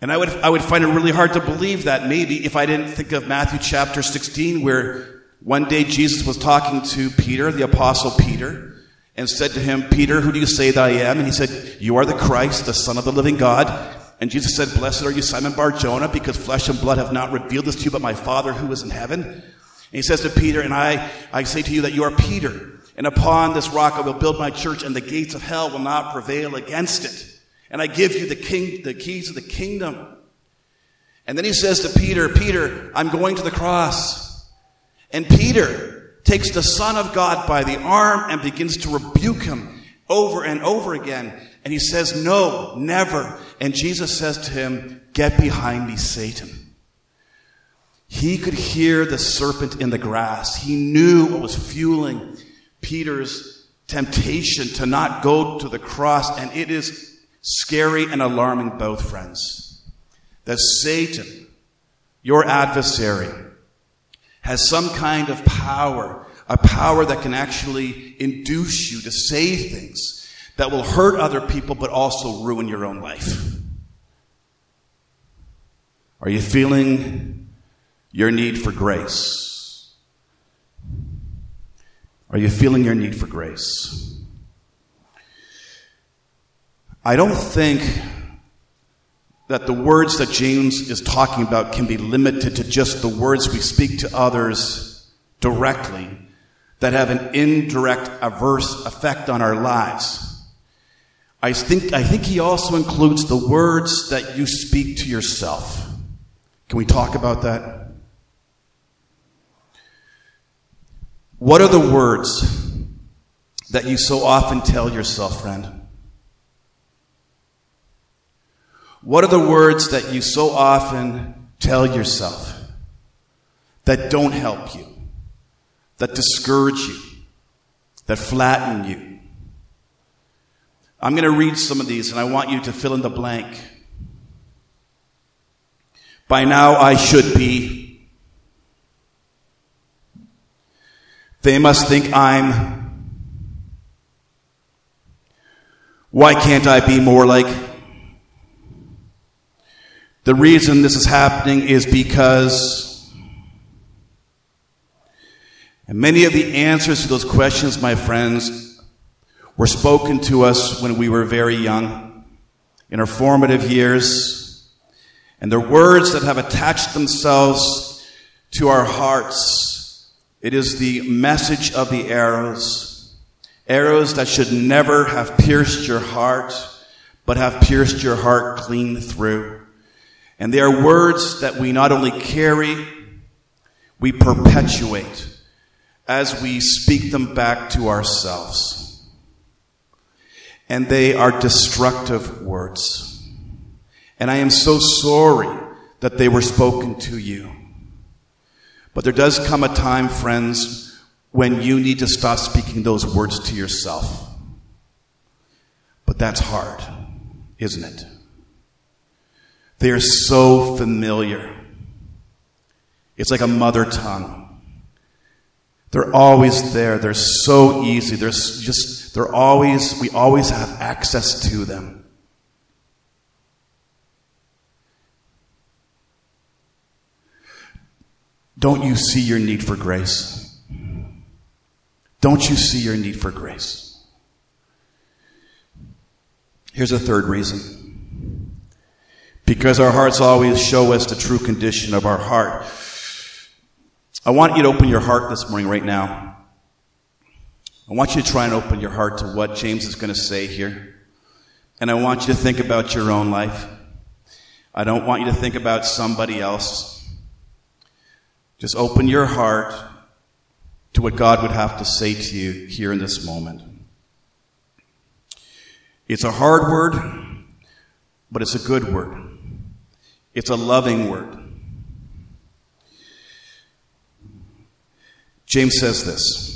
And 0.00 0.12
I 0.12 0.16
would, 0.16 0.28
I 0.28 0.50
would 0.50 0.62
find 0.62 0.82
it 0.82 0.88
really 0.88 1.12
hard 1.12 1.32
to 1.34 1.40
believe 1.40 1.84
that 1.84 2.08
maybe 2.08 2.44
if 2.44 2.56
I 2.56 2.66
didn't 2.66 2.88
think 2.88 3.12
of 3.12 3.28
Matthew 3.28 3.60
chapter 3.60 4.02
16 4.02 4.62
where 4.62 5.22
one 5.40 5.64
day 5.64 5.84
Jesus 5.84 6.26
was 6.26 6.36
talking 6.36 6.82
to 6.82 7.10
Peter, 7.10 7.52
the 7.52 7.62
apostle 7.62 8.10
Peter, 8.10 8.74
and 9.16 9.28
said 9.30 9.52
to 9.52 9.60
him, 9.60 9.84
Peter, 9.84 10.20
who 10.20 10.32
do 10.32 10.40
you 10.40 10.46
say 10.46 10.72
that 10.72 10.82
I 10.82 10.90
am? 10.90 11.18
And 11.18 11.26
he 11.26 11.32
said, 11.32 11.76
you 11.80 11.96
are 11.96 12.04
the 12.04 12.16
Christ, 12.16 12.66
the 12.66 12.74
son 12.74 12.98
of 12.98 13.04
the 13.04 13.12
living 13.12 13.36
God. 13.36 13.94
And 14.20 14.30
Jesus 14.30 14.56
said, 14.56 14.68
blessed 14.78 15.04
are 15.04 15.10
you, 15.10 15.20
Simon 15.20 15.52
Bar 15.52 15.72
Jonah, 15.72 16.08
because 16.08 16.36
flesh 16.36 16.68
and 16.68 16.80
blood 16.80 16.98
have 16.98 17.12
not 17.12 17.32
revealed 17.32 17.66
this 17.66 17.76
to 17.76 17.84
you, 17.84 17.90
but 17.90 18.00
my 18.00 18.14
Father 18.14 18.52
who 18.52 18.72
is 18.72 18.82
in 18.82 18.90
heaven. 18.90 19.22
And 19.22 19.42
he 19.92 20.02
says 20.02 20.22
to 20.22 20.30
Peter, 20.30 20.62
and 20.62 20.72
I, 20.72 21.10
I 21.32 21.42
say 21.42 21.62
to 21.62 21.70
you 21.70 21.82
that 21.82 21.92
you 21.92 22.04
are 22.04 22.10
Peter. 22.10 22.80
And 22.96 23.06
upon 23.06 23.52
this 23.52 23.68
rock 23.68 23.94
I 23.94 24.00
will 24.00 24.14
build 24.14 24.38
my 24.38 24.50
church, 24.50 24.82
and 24.82 24.96
the 24.96 25.02
gates 25.02 25.34
of 25.34 25.42
hell 25.42 25.70
will 25.70 25.80
not 25.80 26.14
prevail 26.14 26.56
against 26.56 27.04
it. 27.04 27.40
And 27.70 27.82
I 27.82 27.88
give 27.88 28.14
you 28.14 28.26
the 28.26 28.36
king, 28.36 28.82
the 28.82 28.94
keys 28.94 29.28
of 29.28 29.34
the 29.34 29.42
kingdom. 29.42 30.16
And 31.26 31.36
then 31.36 31.44
he 31.44 31.52
says 31.52 31.80
to 31.80 31.98
Peter, 31.98 32.28
Peter, 32.28 32.90
I'm 32.94 33.10
going 33.10 33.36
to 33.36 33.42
the 33.42 33.50
cross. 33.50 34.48
And 35.10 35.28
Peter 35.28 36.20
takes 36.24 36.52
the 36.52 36.62
Son 36.62 36.96
of 36.96 37.12
God 37.12 37.46
by 37.46 37.64
the 37.64 37.80
arm 37.80 38.30
and 38.30 38.40
begins 38.40 38.78
to 38.78 38.90
rebuke 38.90 39.42
him 39.42 39.82
over 40.08 40.44
and 40.44 40.62
over 40.62 40.94
again. 40.94 41.32
And 41.66 41.72
he 41.72 41.80
says, 41.80 42.24
No, 42.24 42.76
never. 42.76 43.40
And 43.60 43.74
Jesus 43.74 44.16
says 44.16 44.38
to 44.46 44.52
him, 44.52 45.02
Get 45.12 45.36
behind 45.36 45.88
me, 45.88 45.96
Satan. 45.96 46.76
He 48.06 48.38
could 48.38 48.54
hear 48.54 49.04
the 49.04 49.18
serpent 49.18 49.80
in 49.80 49.90
the 49.90 49.98
grass. 49.98 50.62
He 50.62 50.76
knew 50.76 51.26
what 51.26 51.40
was 51.40 51.72
fueling 51.72 52.36
Peter's 52.82 53.66
temptation 53.88 54.68
to 54.74 54.86
not 54.86 55.24
go 55.24 55.58
to 55.58 55.68
the 55.68 55.80
cross, 55.80 56.38
and 56.38 56.56
it 56.56 56.70
is 56.70 57.18
scary 57.40 58.04
and 58.12 58.22
alarming, 58.22 58.78
both 58.78 59.10
friends. 59.10 59.90
That 60.44 60.60
Satan, 60.60 61.48
your 62.22 62.46
adversary, 62.46 63.34
has 64.42 64.68
some 64.68 64.88
kind 64.90 65.30
of 65.30 65.44
power, 65.44 66.28
a 66.48 66.58
power 66.58 67.04
that 67.04 67.22
can 67.22 67.34
actually 67.34 68.14
induce 68.20 68.92
you 68.92 69.00
to 69.00 69.10
say 69.10 69.56
things 69.56 70.15
that 70.56 70.70
will 70.70 70.82
hurt 70.82 71.18
other 71.20 71.40
people 71.40 71.74
but 71.74 71.90
also 71.90 72.42
ruin 72.42 72.68
your 72.68 72.84
own 72.84 73.00
life. 73.00 73.56
Are 76.20 76.30
you 76.30 76.40
feeling 76.40 77.48
your 78.10 78.30
need 78.30 78.60
for 78.60 78.72
grace? 78.72 79.92
Are 82.30 82.38
you 82.38 82.48
feeling 82.48 82.84
your 82.84 82.94
need 82.94 83.14
for 83.14 83.26
grace? 83.26 84.18
I 87.04 87.14
don't 87.14 87.36
think 87.36 87.82
that 89.48 89.66
the 89.66 89.72
words 89.72 90.18
that 90.18 90.30
James 90.30 90.90
is 90.90 91.00
talking 91.00 91.46
about 91.46 91.72
can 91.72 91.86
be 91.86 91.96
limited 91.96 92.56
to 92.56 92.64
just 92.64 93.00
the 93.00 93.08
words 93.08 93.48
we 93.48 93.60
speak 93.60 94.00
to 94.00 94.16
others 94.16 95.08
directly 95.40 96.08
that 96.80 96.94
have 96.94 97.10
an 97.10 97.34
indirect 97.34 98.10
adverse 98.20 98.84
effect 98.86 99.28
on 99.28 99.40
our 99.40 99.54
lives. 99.54 100.35
I 101.42 101.52
think, 101.52 101.92
I 101.92 102.02
think 102.02 102.24
he 102.24 102.40
also 102.40 102.76
includes 102.76 103.26
the 103.26 103.36
words 103.36 104.10
that 104.10 104.36
you 104.36 104.46
speak 104.46 104.98
to 104.98 105.08
yourself. 105.08 105.86
Can 106.68 106.78
we 106.78 106.84
talk 106.84 107.14
about 107.14 107.42
that? 107.42 107.92
What 111.38 111.60
are 111.60 111.68
the 111.68 111.78
words 111.78 112.72
that 113.70 113.84
you 113.84 113.98
so 113.98 114.24
often 114.24 114.62
tell 114.62 114.90
yourself, 114.90 115.42
friend? 115.42 115.86
What 119.02 119.22
are 119.22 119.30
the 119.30 119.38
words 119.38 119.90
that 119.90 120.12
you 120.12 120.22
so 120.22 120.50
often 120.50 121.48
tell 121.60 121.86
yourself 121.86 122.54
that 123.84 124.10
don't 124.10 124.32
help 124.32 124.74
you, 124.74 124.86
that 125.98 126.14
discourage 126.14 126.80
you, 126.80 126.98
that 128.06 128.16
flatten 128.16 128.90
you? 128.90 129.15
I'm 131.00 131.12
going 131.12 131.24
to 131.24 131.30
read 131.30 131.58
some 131.58 131.80
of 131.80 131.86
these 131.86 132.10
and 132.10 132.18
I 132.18 132.24
want 132.24 132.50
you 132.50 132.60
to 132.62 132.72
fill 132.72 132.94
in 132.94 133.02
the 133.02 133.10
blank. 133.10 133.62
By 136.28 136.44
now 136.44 136.74
I 136.76 136.96
should 136.96 137.34
be 137.34 137.86
They 141.46 141.60
must 141.60 141.86
think 141.86 142.12
I'm. 142.12 143.14
Why 146.10 146.34
can't 146.34 146.66
I 146.66 146.84
be 146.84 146.98
more 146.98 147.24
like? 147.24 147.46
The 150.24 150.34
reason 150.34 150.82
this 150.82 150.96
is 150.96 151.06
happening 151.06 151.68
is 151.68 151.86
because 151.86 152.96
And 155.86 156.00
many 156.00 156.24
of 156.24 156.32
the 156.32 156.52
answers 156.52 157.02
to 157.02 157.08
those 157.08 157.24
questions, 157.24 157.80
my 157.80 157.94
friends, 157.94 158.65
were 159.56 159.66
spoken 159.66 160.20
to 160.20 160.42
us 160.42 160.82
when 160.82 160.98
we 160.98 161.08
were 161.08 161.24
very 161.24 161.56
young, 161.56 162.24
in 162.90 163.00
our 163.00 163.06
formative 163.06 163.70
years. 163.70 164.70
And 165.40 165.50
they're 165.50 165.60
words 165.60 166.12
that 166.12 166.22
have 166.22 166.38
attached 166.38 166.94
themselves 166.94 168.06
to 168.52 168.68
our 168.68 168.84
hearts. 168.84 170.12
It 170.40 170.54
is 170.54 170.78
the 170.78 171.08
message 171.08 171.72
of 171.72 171.90
the 171.90 172.08
arrows. 172.08 173.14
Arrows 173.68 174.14
that 174.14 174.28
should 174.28 174.52
never 174.52 175.04
have 175.04 175.36
pierced 175.38 175.88
your 175.88 175.98
heart, 175.98 176.54
but 177.24 177.36
have 177.36 177.62
pierced 177.62 178.02
your 178.02 178.16
heart 178.16 178.58
clean 178.58 179.00
through. 179.00 179.60
And 180.38 180.52
they 180.52 180.60
are 180.60 180.84
words 180.84 181.40
that 181.40 181.56
we 181.56 181.72
not 181.72 181.92
only 181.92 182.12
carry, 182.12 182.86
we 183.98 184.12
perpetuate 184.12 185.28
as 186.06 186.40
we 186.42 186.60
speak 186.60 187.10
them 187.10 187.34
back 187.34 187.70
to 187.70 187.88
ourselves. 187.88 188.85
And 190.68 190.88
they 190.88 191.14
are 191.14 191.38
destructive 191.38 192.42
words. 192.42 193.28
And 194.18 194.30
I 194.30 194.36
am 194.36 194.50
so 194.50 194.78
sorry 194.78 195.48
that 196.00 196.18
they 196.18 196.28
were 196.28 196.42
spoken 196.42 196.98
to 197.00 197.18
you. 197.18 197.50
But 198.94 199.04
there 199.04 199.12
does 199.12 199.46
come 199.46 199.62
a 199.62 199.74
time, 199.74 200.08
friends, 200.08 200.98
when 201.30 201.60
you 201.60 201.78
need 201.78 201.98
to 201.98 202.06
stop 202.06 202.38
speaking 202.38 202.82
those 202.82 203.06
words 203.14 203.38
to 203.50 203.54
yourself. 203.54 204.30
But 206.06 206.18
that's 206.18 206.40
hard, 206.40 206.82
isn't 207.58 207.84
it? 207.84 208.06
They 209.78 209.90
are 209.90 210.00
so 210.00 210.76
familiar. 210.76 211.54
It's 213.18 213.30
like 213.30 213.42
a 213.42 213.46
mother 213.46 213.84
tongue. 213.84 214.62
They're 215.90 216.14
always 216.14 216.72
there. 216.72 216.98
They're 216.98 217.12
so 217.12 217.82
easy. 217.82 218.16
They're 218.16 218.30
just, 218.30 218.95
they're 219.16 219.34
always, 219.34 219.98
we 219.98 220.10
always 220.10 220.50
have 220.50 220.78
access 220.78 221.48
to 221.48 221.64
them. 221.64 222.04
Don't 228.58 228.84
you 228.84 228.94
see 228.94 229.22
your 229.22 229.38
need 229.38 229.64
for 229.64 229.74
grace? 229.74 230.60
Don't 232.20 232.46
you 232.50 232.56
see 232.56 232.80
your 232.80 232.94
need 232.94 233.18
for 233.18 233.30
grace? 233.30 234.04
Here's 236.74 236.92
a 236.92 236.98
third 236.98 237.24
reason. 237.24 238.60
Because 239.46 239.80
our 239.80 239.92
hearts 239.92 240.20
always 240.20 240.62
show 240.62 240.92
us 240.92 241.06
the 241.06 241.16
true 241.16 241.38
condition 241.38 241.94
of 241.94 242.04
our 242.04 242.18
heart. 242.18 242.66
I 244.26 244.32
want 244.32 244.58
you 244.58 244.64
to 244.64 244.68
open 244.68 244.90
your 244.90 245.00
heart 245.00 245.30
this 245.30 245.48
morning, 245.48 245.68
right 245.68 245.82
now. 245.82 246.25
I 247.88 247.94
want 247.94 248.16
you 248.16 248.22
to 248.22 248.28
try 248.28 248.44
and 248.44 248.52
open 248.52 248.80
your 248.80 248.90
heart 248.90 249.18
to 249.18 249.26
what 249.26 249.54
James 249.54 249.84
is 249.84 249.94
going 249.94 250.12
to 250.12 250.18
say 250.18 250.48
here. 250.48 250.96
And 251.80 251.88
I 251.88 251.94
want 251.94 252.22
you 252.22 252.34
to 252.34 252.34
think 252.34 252.58
about 252.58 252.94
your 252.94 253.12
own 253.12 253.30
life. 253.30 253.66
I 254.74 254.82
don't 254.82 255.06
want 255.06 255.20
you 255.20 255.26
to 255.26 255.32
think 255.32 255.54
about 255.54 255.86
somebody 255.86 256.40
else. 256.40 257.08
Just 258.58 258.74
open 258.74 259.06
your 259.06 259.26
heart 259.26 259.72
to 260.94 261.02
what 261.02 261.14
God 261.14 261.42
would 261.42 261.52
have 261.52 261.78
to 261.78 261.84
say 261.84 262.14
to 262.14 262.36
you 262.36 262.66
here 262.66 262.92
in 262.92 262.98
this 262.98 263.24
moment. 263.24 263.62
It's 266.08 266.24
a 266.24 266.32
hard 266.32 266.62
word, 266.62 266.94
but 268.32 268.42
it's 268.42 268.54
a 268.54 268.66
good 268.66 268.92
word. 268.92 269.16
It's 270.34 270.50
a 270.50 270.56
loving 270.56 271.08
word. 271.08 271.36
James 275.46 275.78
says 275.78 276.04
this 276.04 276.55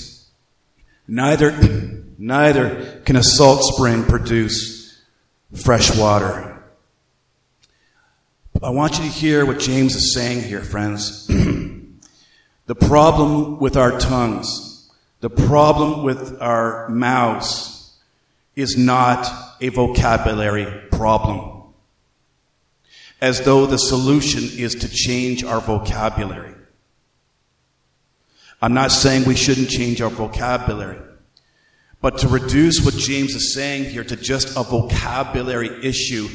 Neither, 1.11 1.51
neither 2.17 3.01
can 3.03 3.17
a 3.17 3.23
salt 3.23 3.63
spring 3.63 4.05
produce 4.05 4.97
fresh 5.53 5.93
water. 5.97 6.63
I 8.63 8.69
want 8.69 8.97
you 8.97 9.03
to 9.03 9.09
hear 9.09 9.45
what 9.45 9.59
James 9.59 9.93
is 9.93 10.13
saying 10.13 10.43
here, 10.43 10.61
friends. 10.61 11.27
the 12.65 12.75
problem 12.75 13.59
with 13.59 13.75
our 13.75 13.99
tongues, 13.99 14.89
the 15.19 15.29
problem 15.29 16.03
with 16.03 16.41
our 16.41 16.87
mouths 16.87 17.93
is 18.55 18.77
not 18.77 19.29
a 19.59 19.67
vocabulary 19.67 20.65
problem. 20.91 21.73
As 23.19 23.41
though 23.41 23.65
the 23.65 23.77
solution 23.77 24.43
is 24.57 24.75
to 24.75 24.87
change 24.87 25.43
our 25.43 25.59
vocabulary. 25.59 26.50
I'm 28.61 28.73
not 28.73 28.91
saying 28.91 29.25
we 29.25 29.35
shouldn't 29.35 29.69
change 29.69 30.01
our 30.01 30.09
vocabulary. 30.09 30.99
But 31.99 32.19
to 32.19 32.27
reduce 32.27 32.83
what 32.83 32.95
James 32.95 33.35
is 33.35 33.53
saying 33.53 33.85
here 33.85 34.03
to 34.03 34.15
just 34.15 34.57
a 34.57 34.63
vocabulary 34.63 35.85
issue 35.85 36.27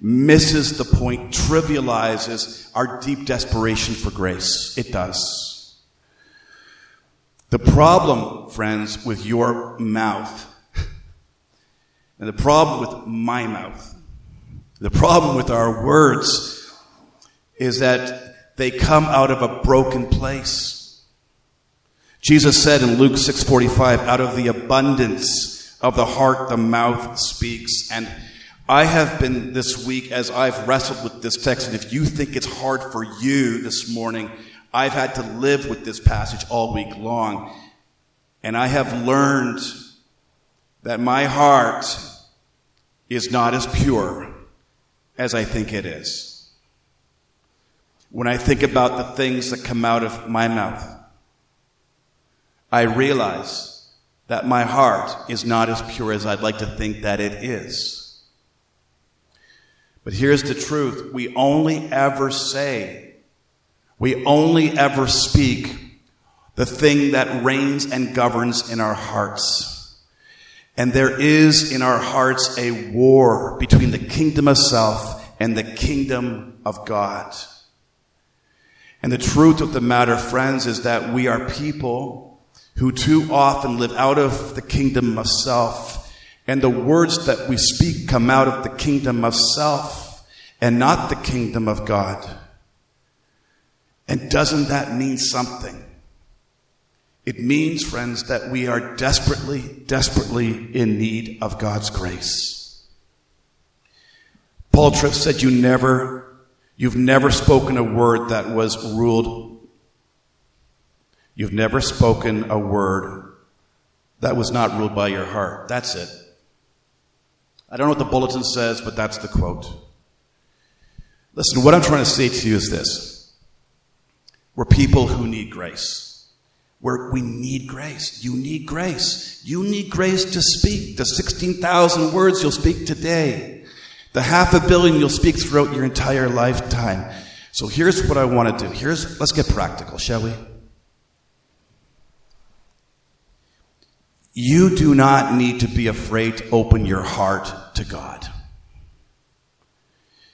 misses 0.00 0.78
the 0.78 0.84
point, 0.84 1.32
trivializes 1.32 2.70
our 2.74 3.00
deep 3.00 3.24
desperation 3.26 3.94
for 3.94 4.10
grace. 4.10 4.76
It 4.78 4.92
does. 4.92 5.76
The 7.50 7.58
problem, 7.58 8.50
friends, 8.50 9.04
with 9.04 9.24
your 9.24 9.78
mouth, 9.78 10.46
and 12.18 12.28
the 12.28 12.32
problem 12.32 12.80
with 12.80 13.06
my 13.06 13.46
mouth, 13.46 13.94
the 14.80 14.90
problem 14.90 15.36
with 15.36 15.50
our 15.50 15.84
words 15.84 16.72
is 17.56 17.80
that 17.80 18.56
they 18.56 18.70
come 18.70 19.04
out 19.04 19.30
of 19.30 19.42
a 19.42 19.62
broken 19.62 20.06
place. 20.06 20.77
Jesus 22.20 22.62
said 22.62 22.82
in 22.82 22.96
Luke 22.96 23.16
6:45, 23.16 24.00
out 24.00 24.20
of 24.20 24.36
the 24.36 24.48
abundance 24.48 25.78
of 25.80 25.94
the 25.94 26.04
heart 26.04 26.48
the 26.48 26.56
mouth 26.56 27.18
speaks. 27.18 27.90
And 27.92 28.08
I 28.68 28.84
have 28.84 29.20
been 29.20 29.52
this 29.52 29.86
week 29.86 30.10
as 30.10 30.30
I've 30.30 30.66
wrestled 30.66 31.04
with 31.04 31.22
this 31.22 31.36
text, 31.36 31.68
and 31.68 31.76
if 31.76 31.92
you 31.92 32.04
think 32.04 32.34
it's 32.34 32.46
hard 32.46 32.82
for 32.92 33.04
you 33.04 33.62
this 33.62 33.88
morning, 33.88 34.30
I've 34.74 34.92
had 34.92 35.14
to 35.14 35.22
live 35.22 35.68
with 35.68 35.84
this 35.84 36.00
passage 36.00 36.44
all 36.50 36.74
week 36.74 36.96
long. 36.96 37.54
And 38.42 38.56
I 38.56 38.66
have 38.66 39.06
learned 39.06 39.60
that 40.82 41.00
my 41.00 41.24
heart 41.24 41.86
is 43.08 43.30
not 43.30 43.54
as 43.54 43.66
pure 43.66 44.32
as 45.16 45.34
I 45.34 45.44
think 45.44 45.72
it 45.72 45.86
is. 45.86 46.50
When 48.10 48.26
I 48.26 48.36
think 48.36 48.62
about 48.62 48.96
the 48.96 49.16
things 49.16 49.50
that 49.50 49.64
come 49.64 49.84
out 49.84 50.02
of 50.02 50.28
my 50.28 50.48
mouth, 50.48 50.97
I 52.70 52.82
realize 52.82 53.88
that 54.26 54.46
my 54.46 54.62
heart 54.62 55.30
is 55.30 55.44
not 55.44 55.68
as 55.68 55.82
pure 55.82 56.12
as 56.12 56.26
I'd 56.26 56.40
like 56.40 56.58
to 56.58 56.66
think 56.66 57.02
that 57.02 57.20
it 57.20 57.44
is. 57.44 58.22
But 60.04 60.12
here's 60.12 60.42
the 60.42 60.54
truth. 60.54 61.12
We 61.12 61.34
only 61.34 61.90
ever 61.90 62.30
say, 62.30 63.14
we 63.98 64.24
only 64.24 64.70
ever 64.78 65.06
speak 65.06 65.74
the 66.54 66.66
thing 66.66 67.12
that 67.12 67.44
reigns 67.44 67.90
and 67.90 68.14
governs 68.14 68.70
in 68.70 68.80
our 68.80 68.94
hearts. 68.94 69.96
And 70.76 70.92
there 70.92 71.18
is 71.20 71.72
in 71.72 71.82
our 71.82 71.98
hearts 71.98 72.56
a 72.58 72.90
war 72.90 73.58
between 73.58 73.90
the 73.90 73.98
kingdom 73.98 74.46
of 74.46 74.58
self 74.58 75.36
and 75.40 75.56
the 75.56 75.64
kingdom 75.64 76.58
of 76.64 76.86
God. 76.86 77.34
And 79.02 79.10
the 79.10 79.18
truth 79.18 79.60
of 79.60 79.72
the 79.72 79.80
matter, 79.80 80.16
friends, 80.16 80.66
is 80.66 80.82
that 80.82 81.12
we 81.12 81.26
are 81.26 81.48
people 81.48 82.27
who 82.78 82.92
too 82.92 83.28
often 83.32 83.78
live 83.78 83.92
out 83.92 84.18
of 84.18 84.54
the 84.54 84.62
kingdom 84.62 85.18
of 85.18 85.26
self. 85.26 86.16
And 86.46 86.62
the 86.62 86.70
words 86.70 87.26
that 87.26 87.48
we 87.48 87.56
speak 87.56 88.08
come 88.08 88.30
out 88.30 88.48
of 88.48 88.62
the 88.62 88.70
kingdom 88.70 89.24
of 89.24 89.34
self 89.34 90.26
and 90.60 90.78
not 90.78 91.10
the 91.10 91.16
kingdom 91.16 91.68
of 91.68 91.84
God. 91.84 92.24
And 94.06 94.30
doesn't 94.30 94.68
that 94.68 94.94
mean 94.94 95.18
something? 95.18 95.84
It 97.26 97.40
means, 97.40 97.82
friends, 97.82 98.28
that 98.28 98.48
we 98.50 98.68
are 98.68 98.96
desperately, 98.96 99.62
desperately 99.86 100.74
in 100.74 100.98
need 100.98 101.38
of 101.42 101.58
God's 101.58 101.90
grace. 101.90 102.86
Paul 104.72 104.92
Tripp 104.92 105.12
said, 105.12 105.42
You 105.42 105.50
never, 105.50 106.38
you've 106.76 106.96
never 106.96 107.30
spoken 107.30 107.76
a 107.76 107.82
word 107.82 108.30
that 108.30 108.48
was 108.48 108.94
ruled 108.94 109.57
You've 111.38 111.52
never 111.52 111.80
spoken 111.80 112.50
a 112.50 112.58
word 112.58 113.32
that 114.18 114.36
was 114.36 114.50
not 114.50 114.76
ruled 114.76 114.96
by 114.96 115.06
your 115.06 115.24
heart. 115.24 115.68
That's 115.68 115.94
it. 115.94 116.08
I 117.70 117.76
don't 117.76 117.86
know 117.86 117.92
what 117.92 118.00
the 118.00 118.06
bulletin 118.06 118.42
says, 118.42 118.80
but 118.80 118.96
that's 118.96 119.18
the 119.18 119.28
quote. 119.28 119.64
Listen, 121.34 121.62
what 121.62 121.74
I'm 121.74 121.82
trying 121.82 122.02
to 122.02 122.10
say 122.10 122.28
to 122.28 122.48
you 122.48 122.56
is 122.56 122.70
this. 122.70 123.32
We're 124.56 124.64
people 124.64 125.06
who 125.06 125.28
need 125.28 125.50
grace. 125.50 126.26
We're, 126.80 127.12
we 127.12 127.20
need 127.20 127.68
grace. 127.68 128.24
You 128.24 128.34
need 128.34 128.66
grace. 128.66 129.40
You 129.44 129.62
need 129.62 129.90
grace 129.90 130.24
to 130.32 130.42
speak 130.42 130.96
the 130.96 131.04
16,000 131.04 132.12
words 132.12 132.42
you'll 132.42 132.50
speak 132.50 132.84
today, 132.84 133.64
the 134.12 134.22
half 134.22 134.54
a 134.54 134.68
billion 134.68 134.98
you'll 134.98 135.08
speak 135.08 135.38
throughout 135.38 135.72
your 135.72 135.84
entire 135.84 136.28
lifetime. 136.28 137.14
So 137.52 137.68
here's 137.68 138.08
what 138.08 138.18
I 138.18 138.24
want 138.24 138.58
to 138.58 138.66
do. 138.66 138.72
Here's, 138.72 139.20
let's 139.20 139.30
get 139.30 139.46
practical, 139.46 139.98
shall 139.98 140.24
we? 140.24 140.32
You 144.40 144.76
do 144.76 144.94
not 144.94 145.34
need 145.34 145.58
to 145.62 145.66
be 145.66 145.88
afraid 145.88 146.36
to 146.36 146.50
open 146.50 146.86
your 146.86 147.02
heart 147.02 147.52
to 147.74 147.84
God. 147.84 148.24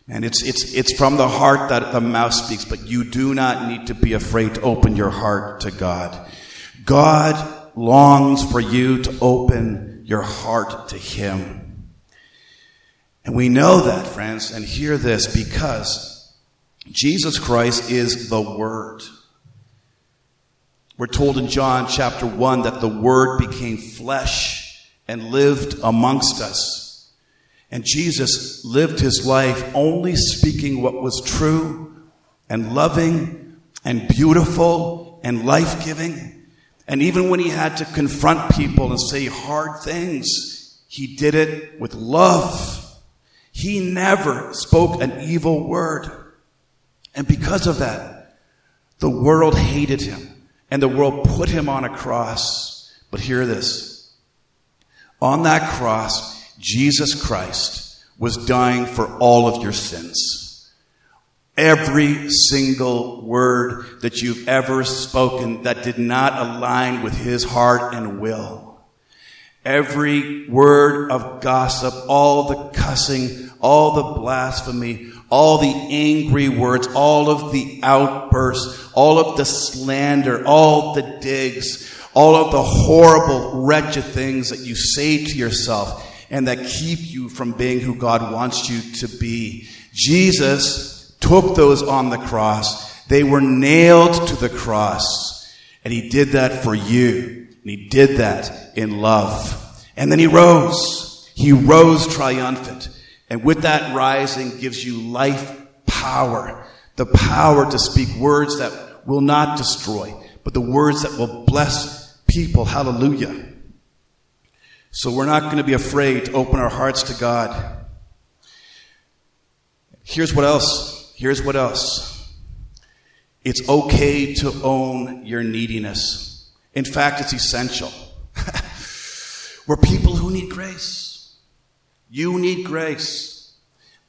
And 0.07 0.27
it's, 0.27 0.43
it's, 0.43 0.75
it's 0.75 0.93
from 0.93 1.17
the 1.17 1.27
heart 1.27 1.71
that 1.71 1.91
the 1.91 2.03
mouth 2.03 2.35
speaks, 2.35 2.67
but 2.67 2.87
you 2.87 3.05
do 3.05 3.33
not 3.33 3.67
need 3.67 3.87
to 3.87 3.95
be 3.95 4.13
afraid 4.13 4.57
to 4.57 4.61
open 4.61 4.95
your 4.95 5.09
heart 5.09 5.63
to 5.63 5.71
God. 5.71 6.31
God 6.85 7.73
longs 7.75 8.45
for 8.53 8.61
you 8.61 9.03
to 9.05 9.19
open 9.23 10.03
your 10.05 10.21
heart 10.21 10.91
to 10.91 10.99
Him. 10.99 11.89
And 13.25 13.35
we 13.35 13.49
know 13.49 13.85
that, 13.85 14.07
friends, 14.07 14.51
and 14.51 14.67
hear 14.67 14.99
this 14.99 15.35
because 15.35 16.31
Jesus 16.91 17.39
Christ 17.39 17.91
is 17.91 18.29
the 18.29 18.43
Word. 18.43 19.01
We're 20.97 21.09
told 21.09 21.39
in 21.39 21.49
John 21.49 21.89
chapter 21.89 22.25
1 22.25 22.63
that 22.63 22.81
the 22.81 22.89
Word 22.89 23.39
became 23.39 23.79
flesh 23.79 24.89
and 25.09 25.31
lived 25.31 25.81
amongst 25.83 26.41
us. 26.41 27.11
And 27.69 27.85
Jesus 27.85 28.65
lived 28.65 29.01
his 29.01 29.27
life 29.27 29.75
only 29.75 30.15
speaking 30.15 30.83
what 30.83 31.03
was 31.03 31.21
true 31.25 31.97
and 32.49 32.77
loving 32.77 33.57
and 33.85 34.07
beautiful 34.07 35.21
and 35.25 35.45
life 35.45 35.85
giving. 35.85 36.47
And 36.87 37.03
even 37.03 37.29
when 37.29 37.41
he 37.41 37.49
had 37.49 37.79
to 37.79 37.85
confront 37.87 38.55
people 38.55 38.91
and 38.91 39.01
say 39.01 39.27
hard 39.27 39.81
things, 39.83 40.81
he 40.87 41.17
did 41.17 41.35
it 41.35 41.81
with 41.81 41.95
love. 41.95 43.01
He 43.51 43.81
never 43.81 44.55
spoke 44.55 45.03
an 45.03 45.21
evil 45.23 45.67
word. 45.67 46.09
And 47.17 47.27
because 47.27 47.67
of 47.67 47.79
that, 47.79 48.39
the 49.01 49.11
world 49.11 49.57
hated 49.57 50.01
him 50.01 50.34
and 50.75 50.83
the 50.83 50.89
world 50.89 51.23
put 51.23 51.49
him 51.49 51.69
on 51.69 51.85
a 51.85 51.89
cross. 51.89 52.93
But 53.13 53.21
hear 53.21 53.47
this. 53.47 54.13
On 55.23 55.45
that 55.45 55.71
cross, 55.79 56.53
Jesus 56.59 57.15
Christ 57.15 58.05
was 58.19 58.45
dying 58.45 58.85
for 58.85 59.07
all 59.19 59.47
of 59.47 59.63
your 59.63 59.73
sins. 59.73 60.73
Every 61.57 62.29
single 62.29 63.25
word 63.25 64.01
that 64.01 64.21
you've 64.21 64.49
ever 64.49 64.83
spoken 64.83 65.63
that 65.63 65.85
did 65.85 65.99
not 65.99 66.45
align 66.45 67.05
with 67.05 67.17
his 67.17 67.45
heart 67.45 67.95
and 67.95 68.19
will. 68.19 68.81
Every 69.65 70.49
word 70.49 71.13
of 71.13 71.41
gossip, 71.41 71.95
all 72.09 72.49
the 72.49 72.71
cussing, 72.71 73.49
all 73.61 73.93
the 73.93 74.21
blasphemy, 74.21 75.13
all 75.35 75.59
the 75.59 75.67
angry 75.91 76.49
words, 76.49 76.87
all 76.95 77.29
of 77.29 77.51
the 77.51 77.81
outbursts, 77.83 78.89
all 78.93 79.19
of 79.19 79.37
the 79.37 79.45
slander, 79.45 80.47
all 80.47 80.95
the 80.95 81.19
digs, 81.21 81.93
all 82.15 82.37
of 82.37 82.53
the 82.53 82.63
horrible, 82.63 83.65
wretched 83.65 84.05
things 84.05 84.51
that 84.51 84.61
you 84.61 84.77
say 84.77 85.25
to 85.25 85.37
yourself 85.37 86.09
and 86.31 86.47
that 86.47 86.65
keep 86.65 87.01
you 87.01 87.29
from 87.29 87.51
being 87.51 87.81
who 87.81 87.97
God 87.97 88.33
wants 88.33 88.71
you 88.71 88.93
to 89.01 89.09
be. 89.19 89.69
Jesus 89.93 91.17
took 91.19 91.57
those 91.57 91.83
on 91.83 92.11
the 92.11 92.19
cross. 92.19 93.03
They 93.07 93.25
were 93.25 93.41
nailed 93.41 94.29
to 94.29 94.37
the 94.37 94.49
cross. 94.49 95.53
And 95.83 95.93
he 95.93 96.11
did 96.11 96.29
that 96.29 96.63
for 96.63 96.77
you. 96.77 97.49
And 97.61 97.71
he 97.71 97.89
did 97.89 98.19
that 98.19 98.79
in 98.79 99.01
love. 99.01 99.85
And 99.97 100.13
then 100.13 100.21
he 100.21 100.29
rose. 100.29 101.29
He 101.35 101.51
rose 101.51 102.07
triumphant. 102.07 102.89
And 103.29 103.43
with 103.43 103.63
that 103.63 103.95
rising 103.95 104.59
gives 104.59 104.85
you 104.85 105.01
life 105.01 105.61
power. 105.87 106.67
The 106.97 107.07
power 107.07 107.71
to 107.71 107.79
speak 107.79 108.09
words 108.17 108.59
that 108.59 109.07
will 109.07 109.21
not 109.21 109.59
destroy, 109.59 110.15
but 110.45 110.55
the 110.55 110.61
words 110.61 111.03
that 111.03 111.19
will 111.19 111.45
bless 111.45 112.17
people. 112.27 112.65
Hallelujah. 112.65 113.49
So 114.91 115.11
we're 115.11 115.27
not 115.27 115.43
going 115.45 115.57
to 115.57 115.65
be 115.65 115.73
afraid 115.73 116.27
to 116.27 116.33
open 116.33 116.61
our 116.61 116.69
hearts 116.69 117.03
to 117.05 117.15
God. 117.15 117.85
Here's 120.05 120.33
what 120.33 120.45
else. 120.45 121.13
Here's 121.17 121.43
what 121.43 121.57
else. 121.57 122.33
It's 123.43 123.69
okay 123.69 124.35
to 124.35 124.53
own 124.63 125.27
your 125.27 125.43
neediness. 125.43 126.51
In 126.75 126.85
fact, 126.85 127.21
it's 127.21 127.33
essential. 127.33 127.93
we're 129.67 129.77
people 129.77 130.17
who 130.17 130.31
need 130.31 130.51
grace. 130.51 131.04
You 132.15 132.39
need 132.39 132.67
grace. 132.67 133.55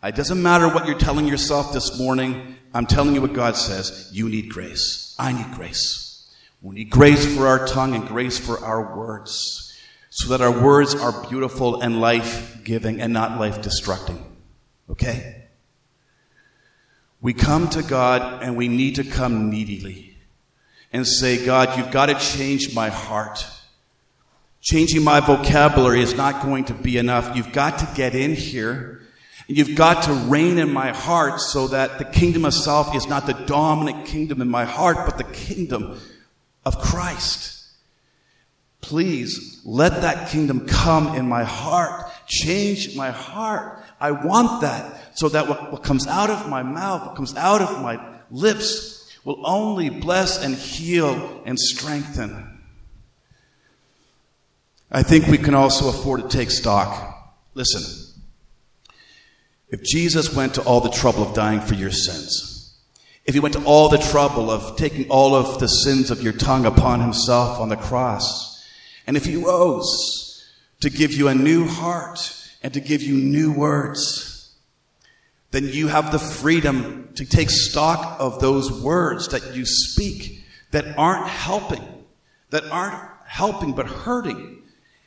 It 0.03 0.13
doesn't 0.13 0.39
matter 0.39 0.67
what 0.67 0.85
you're 0.85 0.95
telling 0.95 1.25
yourself 1.25 1.73
this 1.73 1.97
morning. 1.97 2.55
I'm 2.71 2.85
telling 2.85 3.15
you 3.15 3.21
what 3.21 3.33
God 3.33 3.55
says. 3.55 4.11
You 4.13 4.29
need 4.29 4.51
grace. 4.51 5.15
I 5.17 5.31
need 5.31 5.51
grace. 5.55 6.29
We 6.61 6.75
need 6.75 6.91
grace 6.91 7.25
for 7.35 7.47
our 7.47 7.65
tongue 7.65 7.95
and 7.95 8.07
grace 8.07 8.37
for 8.37 8.63
our 8.63 8.95
words 8.95 9.75
so 10.11 10.29
that 10.29 10.41
our 10.41 10.51
words 10.51 10.93
are 10.93 11.27
beautiful 11.27 11.81
and 11.81 11.99
life 11.99 12.59
giving 12.63 13.01
and 13.01 13.11
not 13.11 13.39
life 13.39 13.63
destructing. 13.63 14.21
Okay? 14.91 15.47
We 17.21 17.33
come 17.33 17.69
to 17.69 17.81
God 17.81 18.43
and 18.43 18.55
we 18.55 18.67
need 18.67 18.97
to 18.97 19.03
come 19.03 19.49
needily 19.49 20.15
and 20.93 21.07
say, 21.07 21.43
God, 21.43 21.75
you've 21.75 21.89
got 21.89 22.05
to 22.05 22.13
change 22.19 22.75
my 22.75 22.89
heart. 22.89 23.47
Changing 24.65 25.03
my 25.03 25.19
vocabulary 25.19 26.01
is 26.01 26.15
not 26.15 26.41
going 26.41 26.65
to 26.65 26.73
be 26.73 26.97
enough. 26.97 27.35
You've 27.35 27.51
got 27.51 27.77
to 27.79 27.87
get 27.93 28.15
in 28.15 28.33
here. 28.33 29.03
You've 29.47 29.75
got 29.75 30.05
to 30.05 30.13
reign 30.13 30.57
in 30.57 30.73
my 30.73 30.91
heart 30.91 31.39
so 31.39 31.67
that 31.67 31.99
the 31.99 32.05
kingdom 32.05 32.45
of 32.45 32.53
self 32.55 32.95
is 32.95 33.05
not 33.05 33.27
the 33.27 33.33
dominant 33.33 34.07
kingdom 34.07 34.41
in 34.41 34.49
my 34.49 34.65
heart, 34.65 34.97
but 35.05 35.19
the 35.19 35.23
kingdom 35.35 35.99
of 36.65 36.79
Christ. 36.79 37.63
Please 38.81 39.61
let 39.65 40.01
that 40.01 40.29
kingdom 40.29 40.65
come 40.65 41.15
in 41.15 41.29
my 41.29 41.43
heart. 41.43 42.09
Change 42.25 42.95
my 42.95 43.11
heart. 43.11 43.83
I 43.99 44.09
want 44.09 44.61
that 44.61 45.15
so 45.15 45.29
that 45.29 45.47
what, 45.47 45.71
what 45.71 45.83
comes 45.83 46.07
out 46.07 46.31
of 46.31 46.49
my 46.49 46.63
mouth, 46.63 47.05
what 47.05 47.15
comes 47.15 47.35
out 47.35 47.61
of 47.61 47.83
my 47.83 48.03
lips 48.31 49.15
will 49.23 49.45
only 49.45 49.91
bless 49.91 50.43
and 50.43 50.55
heal 50.55 51.43
and 51.45 51.59
strengthen. 51.59 52.54
I 54.95 55.03
think 55.03 55.27
we 55.27 55.37
can 55.37 55.53
also 55.53 55.89
afford 55.89 56.21
to 56.21 56.29
take 56.29 56.49
stock. 56.49 57.35
Listen, 57.53 57.83
if 59.67 59.83
Jesus 59.83 60.33
went 60.33 60.53
to 60.53 60.61
all 60.61 60.79
the 60.79 60.89
trouble 60.89 61.21
of 61.21 61.35
dying 61.35 61.59
for 61.59 61.73
your 61.73 61.91
sins, 61.91 62.79
if 63.25 63.33
he 63.33 63.41
went 63.41 63.55
to 63.55 63.63
all 63.65 63.89
the 63.89 63.97
trouble 63.97 64.49
of 64.49 64.77
taking 64.77 65.09
all 65.09 65.35
of 65.35 65.59
the 65.59 65.67
sins 65.67 66.11
of 66.11 66.23
your 66.23 66.31
tongue 66.31 66.65
upon 66.65 67.01
himself 67.01 67.59
on 67.59 67.67
the 67.67 67.75
cross, 67.75 68.65
and 69.05 69.17
if 69.17 69.25
he 69.25 69.35
rose 69.35 70.49
to 70.79 70.89
give 70.89 71.11
you 71.11 71.27
a 71.27 71.35
new 71.35 71.67
heart 71.67 72.33
and 72.63 72.73
to 72.73 72.79
give 72.79 73.03
you 73.03 73.15
new 73.15 73.51
words, 73.51 74.55
then 75.51 75.65
you 75.65 75.89
have 75.89 76.13
the 76.13 76.19
freedom 76.19 77.09
to 77.15 77.25
take 77.25 77.49
stock 77.49 78.15
of 78.17 78.39
those 78.39 78.71
words 78.81 79.27
that 79.27 79.57
you 79.57 79.65
speak 79.65 80.41
that 80.71 80.97
aren't 80.97 81.27
helping, 81.27 81.83
that 82.51 82.63
aren't 82.71 83.11
helping 83.25 83.73
but 83.73 83.87
hurting 83.87 84.61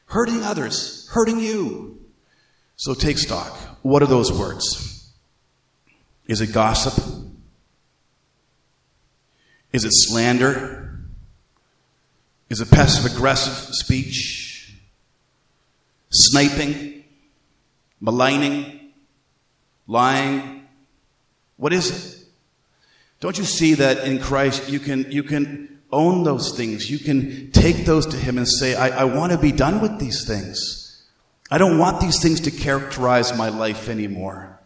hurting 0.09 0.43
others, 0.43 1.09
hurting 1.13 1.39
you. 1.39 2.01
So 2.77 2.95
take 2.95 3.19
stock. 3.19 3.57
What 3.83 4.03
are 4.03 4.07
those 4.07 4.33
words? 4.33 5.13
Is 6.27 6.41
it 6.41 6.53
gossip? 6.53 7.03
Is 9.73 9.85
it 9.85 9.93
slander? 9.93 11.01
Is 12.51 12.61
it 12.61 12.71
passive 12.71 13.13
aggressive 13.13 13.75
speech? 13.75 14.75
Sniping? 16.11 17.05
Maligning? 18.01 18.93
Lying? 19.87 20.67
What 21.57 21.73
is 21.73 21.91
it? 21.91 22.25
Don't 23.21 23.37
you 23.37 23.45
see 23.45 23.75
that 23.75 24.05
in 24.05 24.21
Christ 24.21 24.71
you 24.71 24.79
can, 24.79 25.11
you 25.11 25.23
can 25.23 25.78
own 25.91 26.25
those 26.25 26.57
things. 26.57 26.91
You 26.91 26.99
can 26.99 27.51
take 27.53 27.85
those 27.85 28.07
to 28.07 28.17
Him 28.17 28.39
and 28.39 28.47
say, 28.47 28.75
I, 28.75 29.03
I 29.03 29.05
want 29.05 29.33
to 29.33 29.39
be 29.39 29.53
done 29.53 29.81
with 29.81 29.99
these 29.99 30.27
things. 30.27 31.07
I 31.51 31.59
don't 31.59 31.79
want 31.79 32.01
these 32.01 32.21
things 32.23 32.41
to 32.41 32.51
characterize 32.51 33.37
my 33.37 33.49
life 33.49 33.89
anymore. 33.89 34.61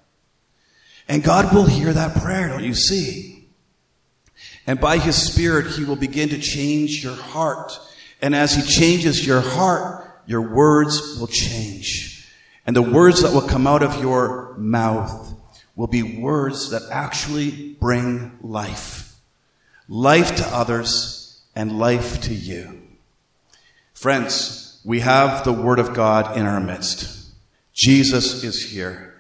And 1.08 1.22
God 1.22 1.54
will 1.54 1.66
hear 1.66 1.92
that 1.92 2.20
prayer, 2.20 2.48
don't 2.48 2.64
you 2.64 2.74
see? 2.74 3.48
And 4.66 4.80
by 4.80 4.98
His 4.98 5.16
Spirit, 5.16 5.74
He 5.76 5.85
will 5.85 5.96
begin 5.96 6.28
to 6.30 6.38
change 6.38 7.02
your 7.02 7.14
heart. 7.14 7.72
And 8.20 8.35
as 8.35 8.54
He 8.54 8.62
changes 8.62 9.26
your 9.26 9.40
heart, 9.40 10.08
your 10.26 10.42
words 10.54 11.18
will 11.18 11.26
change. 11.26 12.28
And 12.66 12.76
the 12.76 12.82
words 12.82 13.22
that 13.22 13.32
will 13.32 13.46
come 13.46 13.66
out 13.66 13.82
of 13.82 14.00
your 14.00 14.54
mouth 14.56 15.35
will 15.74 15.88
be 15.88 16.02
words 16.02 16.70
that 16.70 16.82
actually 16.90 17.74
bring 17.74 18.38
life. 18.40 19.01
Life 19.88 20.37
to 20.37 20.47
others 20.47 21.40
and 21.55 21.79
life 21.79 22.21
to 22.23 22.35
you. 22.35 22.81
Friends, 23.95 24.81
we 24.85 25.01
have 25.01 25.45
the 25.45 25.53
Word 25.53 25.79
of 25.79 25.95
God 25.95 26.37
in 26.37 26.47
our 26.47 26.61
midst. 26.61 27.31
Jesus 27.75 28.42
is 28.42 28.71
here. 28.71 29.14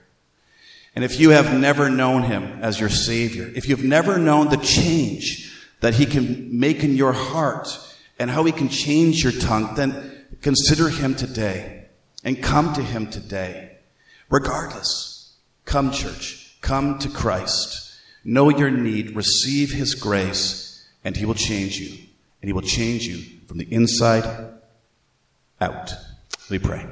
And 0.94 1.04
if 1.04 1.18
you 1.18 1.30
have 1.30 1.58
never 1.58 1.88
known 1.88 2.24
Him 2.24 2.42
as 2.60 2.78
your 2.78 2.88
Savior, 2.88 3.50
if 3.54 3.68
you've 3.68 3.84
never 3.84 4.18
known 4.18 4.48
the 4.48 4.56
change 4.56 5.52
that 5.80 5.94
He 5.94 6.06
can 6.06 6.58
make 6.58 6.84
in 6.84 6.96
your 6.96 7.12
heart 7.12 7.68
and 8.18 8.30
how 8.30 8.44
He 8.44 8.52
can 8.52 8.68
change 8.68 9.22
your 9.22 9.32
tongue, 9.32 9.74
then 9.74 10.26
consider 10.40 10.88
Him 10.88 11.14
today 11.14 11.86
and 12.24 12.42
come 12.42 12.72
to 12.74 12.82
Him 12.82 13.08
today. 13.08 13.78
Regardless, 14.28 15.34
come 15.64 15.92
church, 15.92 16.56
come 16.60 16.98
to 16.98 17.08
Christ. 17.08 17.91
Know 18.24 18.48
your 18.48 18.70
need, 18.70 19.16
receive 19.16 19.72
His 19.72 19.94
grace, 19.94 20.88
and 21.04 21.16
He 21.16 21.24
will 21.24 21.34
change 21.34 21.78
you. 21.78 21.98
And 22.40 22.48
He 22.48 22.52
will 22.52 22.62
change 22.62 23.04
you 23.04 23.40
from 23.46 23.58
the 23.58 23.72
inside 23.72 24.52
out. 25.60 25.92
We 26.50 26.58
pray. 26.58 26.86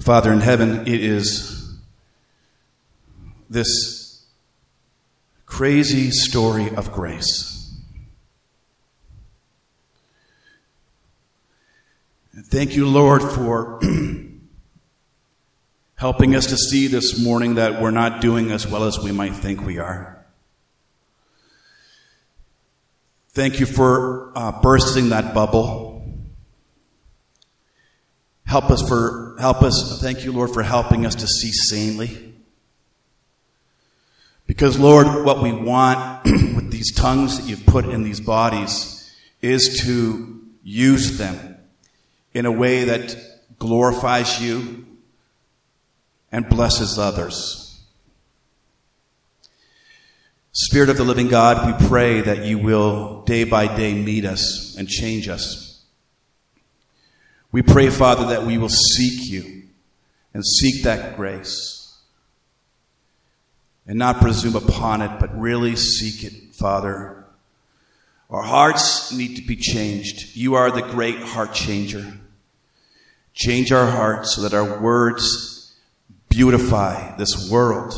Father 0.00 0.32
in 0.32 0.40
heaven, 0.40 0.80
it 0.86 1.00
is 1.00 1.76
this 3.48 4.24
crazy 5.46 6.10
story 6.10 6.74
of 6.74 6.92
grace. 6.92 7.52
Thank 12.34 12.74
you, 12.74 12.88
Lord, 12.88 13.22
for 13.22 13.78
helping 16.02 16.34
us 16.34 16.46
to 16.46 16.56
see 16.56 16.88
this 16.88 17.16
morning 17.16 17.54
that 17.54 17.80
we're 17.80 17.92
not 17.92 18.20
doing 18.20 18.50
as 18.50 18.66
well 18.66 18.82
as 18.82 18.98
we 18.98 19.12
might 19.12 19.32
think 19.32 19.64
we 19.64 19.78
are. 19.78 20.26
Thank 23.28 23.60
you 23.60 23.66
for 23.66 24.32
uh, 24.34 24.60
bursting 24.60 25.10
that 25.10 25.32
bubble. 25.32 26.04
Help 28.44 28.68
us 28.72 28.82
for 28.88 29.36
help 29.38 29.62
us. 29.62 30.00
Thank 30.02 30.24
you, 30.24 30.32
Lord, 30.32 30.50
for 30.50 30.64
helping 30.64 31.06
us 31.06 31.14
to 31.14 31.28
see 31.28 31.52
sanely. 31.52 32.34
Because, 34.48 34.80
Lord, 34.80 35.24
what 35.24 35.40
we 35.40 35.52
want 35.52 36.24
with 36.56 36.72
these 36.72 36.92
tongues 36.92 37.38
that 37.38 37.48
you've 37.48 37.64
put 37.64 37.84
in 37.84 38.02
these 38.02 38.18
bodies 38.18 39.08
is 39.40 39.84
to 39.84 40.42
use 40.64 41.16
them 41.16 41.58
in 42.34 42.44
a 42.44 42.50
way 42.50 42.86
that 42.86 43.16
glorifies 43.60 44.42
you 44.42 44.84
and 46.32 46.48
blesses 46.48 46.98
others. 46.98 47.80
Spirit 50.52 50.88
of 50.88 50.96
the 50.96 51.04
living 51.04 51.28
God, 51.28 51.66
we 51.66 51.86
pray 51.86 52.22
that 52.22 52.44
you 52.44 52.58
will 52.58 53.22
day 53.22 53.44
by 53.44 53.74
day 53.74 53.94
meet 53.94 54.24
us 54.24 54.74
and 54.76 54.88
change 54.88 55.28
us. 55.28 55.84
We 57.52 57.62
pray, 57.62 57.90
Father, 57.90 58.26
that 58.26 58.46
we 58.46 58.56
will 58.56 58.70
seek 58.70 59.30
you 59.30 59.64
and 60.34 60.44
seek 60.44 60.82
that 60.84 61.16
grace 61.16 61.98
and 63.86 63.98
not 63.98 64.20
presume 64.20 64.56
upon 64.56 65.02
it, 65.02 65.20
but 65.20 65.38
really 65.38 65.76
seek 65.76 66.24
it, 66.24 66.54
Father. 66.54 67.24
Our 68.30 68.42
hearts 68.42 69.12
need 69.12 69.36
to 69.36 69.42
be 69.42 69.56
changed. 69.56 70.34
You 70.34 70.54
are 70.54 70.70
the 70.70 70.80
great 70.80 71.18
heart 71.18 71.52
changer. 71.52 72.14
Change 73.34 73.72
our 73.72 73.90
hearts 73.90 74.34
so 74.34 74.42
that 74.42 74.54
our 74.54 74.80
words 74.80 75.51
beautify 76.32 77.16
this 77.16 77.50
world 77.50 77.94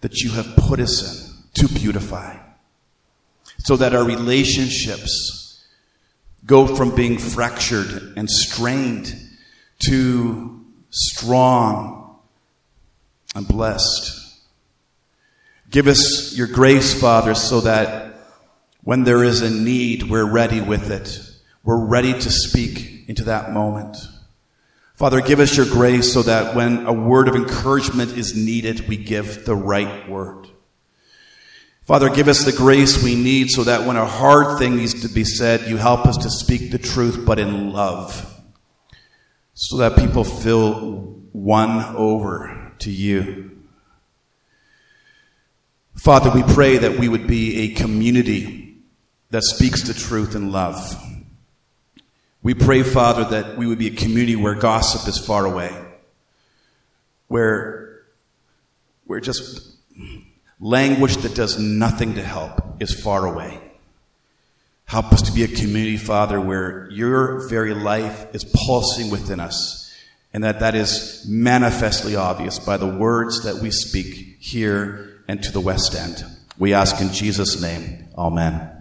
that 0.00 0.20
you 0.20 0.30
have 0.30 0.56
put 0.56 0.80
us 0.80 1.28
in 1.28 1.34
to 1.54 1.68
beautify. 1.68 2.36
So 3.58 3.76
that 3.76 3.94
our 3.94 4.04
relationships 4.04 5.64
go 6.44 6.74
from 6.74 6.94
being 6.94 7.18
fractured 7.18 8.14
and 8.16 8.28
strained 8.28 9.14
to 9.88 10.64
strong 10.90 12.18
and 13.34 13.46
blessed. 13.46 14.20
Give 15.70 15.86
us 15.86 16.36
your 16.36 16.46
grace, 16.46 16.98
Father, 17.00 17.34
so 17.34 17.60
that 17.62 18.16
when 18.82 19.04
there 19.04 19.24
is 19.24 19.40
a 19.40 19.50
need, 19.50 20.10
we're 20.10 20.30
ready 20.30 20.60
with 20.60 20.90
it. 20.90 21.18
We're 21.64 21.84
ready 21.84 22.12
to 22.12 22.30
speak 22.30 23.08
into 23.08 23.24
that 23.24 23.52
moment. 23.52 23.96
Father, 24.94 25.20
give 25.20 25.40
us 25.40 25.56
your 25.56 25.66
grace 25.66 26.12
so 26.12 26.22
that 26.22 26.54
when 26.54 26.86
a 26.86 26.92
word 26.92 27.26
of 27.26 27.34
encouragement 27.34 28.16
is 28.16 28.36
needed, 28.36 28.88
we 28.88 28.96
give 28.96 29.44
the 29.44 29.56
right 29.56 30.08
word. 30.08 30.48
Father, 31.82 32.08
give 32.08 32.28
us 32.28 32.44
the 32.44 32.52
grace 32.52 33.02
we 33.02 33.16
need 33.16 33.50
so 33.50 33.64
that 33.64 33.86
when 33.86 33.96
a 33.96 34.06
hard 34.06 34.58
thing 34.58 34.76
needs 34.76 35.02
to 35.02 35.08
be 35.12 35.24
said, 35.24 35.68
you 35.68 35.76
help 35.76 36.06
us 36.06 36.16
to 36.18 36.30
speak 36.30 36.70
the 36.70 36.78
truth, 36.78 37.26
but 37.26 37.38
in 37.38 37.72
love, 37.72 38.40
so 39.52 39.78
that 39.78 39.98
people 39.98 40.24
feel 40.24 41.20
won 41.32 41.96
over 41.96 42.72
to 42.78 42.90
you. 42.90 43.50
Father, 45.96 46.30
we 46.30 46.42
pray 46.54 46.78
that 46.78 46.98
we 46.98 47.08
would 47.08 47.26
be 47.26 47.62
a 47.62 47.74
community 47.74 48.78
that 49.30 49.42
speaks 49.42 49.82
the 49.82 49.94
truth 49.94 50.34
in 50.34 50.52
love. 50.52 50.96
We 52.44 52.54
pray, 52.54 52.84
Father, 52.84 53.24
that 53.24 53.58
we 53.58 53.66
would 53.66 53.78
be 53.78 53.88
a 53.88 53.96
community 53.96 54.36
where 54.36 54.54
gossip 54.54 55.08
is 55.08 55.18
far 55.18 55.44
away, 55.44 55.72
where, 57.26 58.04
where 59.06 59.18
just 59.18 59.74
Language 60.60 61.16
that 61.18 61.34
does 61.34 61.58
nothing 61.58 62.14
to 62.14 62.22
help 62.22 62.80
is 62.80 62.98
far 62.98 63.26
away. 63.26 63.60
Help 64.86 65.12
us 65.12 65.20
to 65.22 65.32
be 65.32 65.42
a 65.42 65.48
community, 65.48 65.96
Father, 65.96 66.40
where 66.40 66.88
your 66.90 67.48
very 67.48 67.74
life 67.74 68.26
is 68.34 68.44
pulsing 68.66 69.10
within 69.10 69.40
us 69.40 69.92
and 70.32 70.42
that 70.44 70.60
that 70.60 70.74
is 70.74 71.26
manifestly 71.28 72.16
obvious 72.16 72.58
by 72.58 72.76
the 72.76 72.86
words 72.86 73.44
that 73.44 73.56
we 73.56 73.70
speak 73.70 74.36
here 74.40 75.20
and 75.28 75.42
to 75.42 75.52
the 75.52 75.60
West 75.60 75.94
End. 75.94 76.24
We 76.58 76.72
ask 76.72 77.00
in 77.00 77.12
Jesus' 77.12 77.60
name, 77.60 78.08
Amen. 78.16 78.73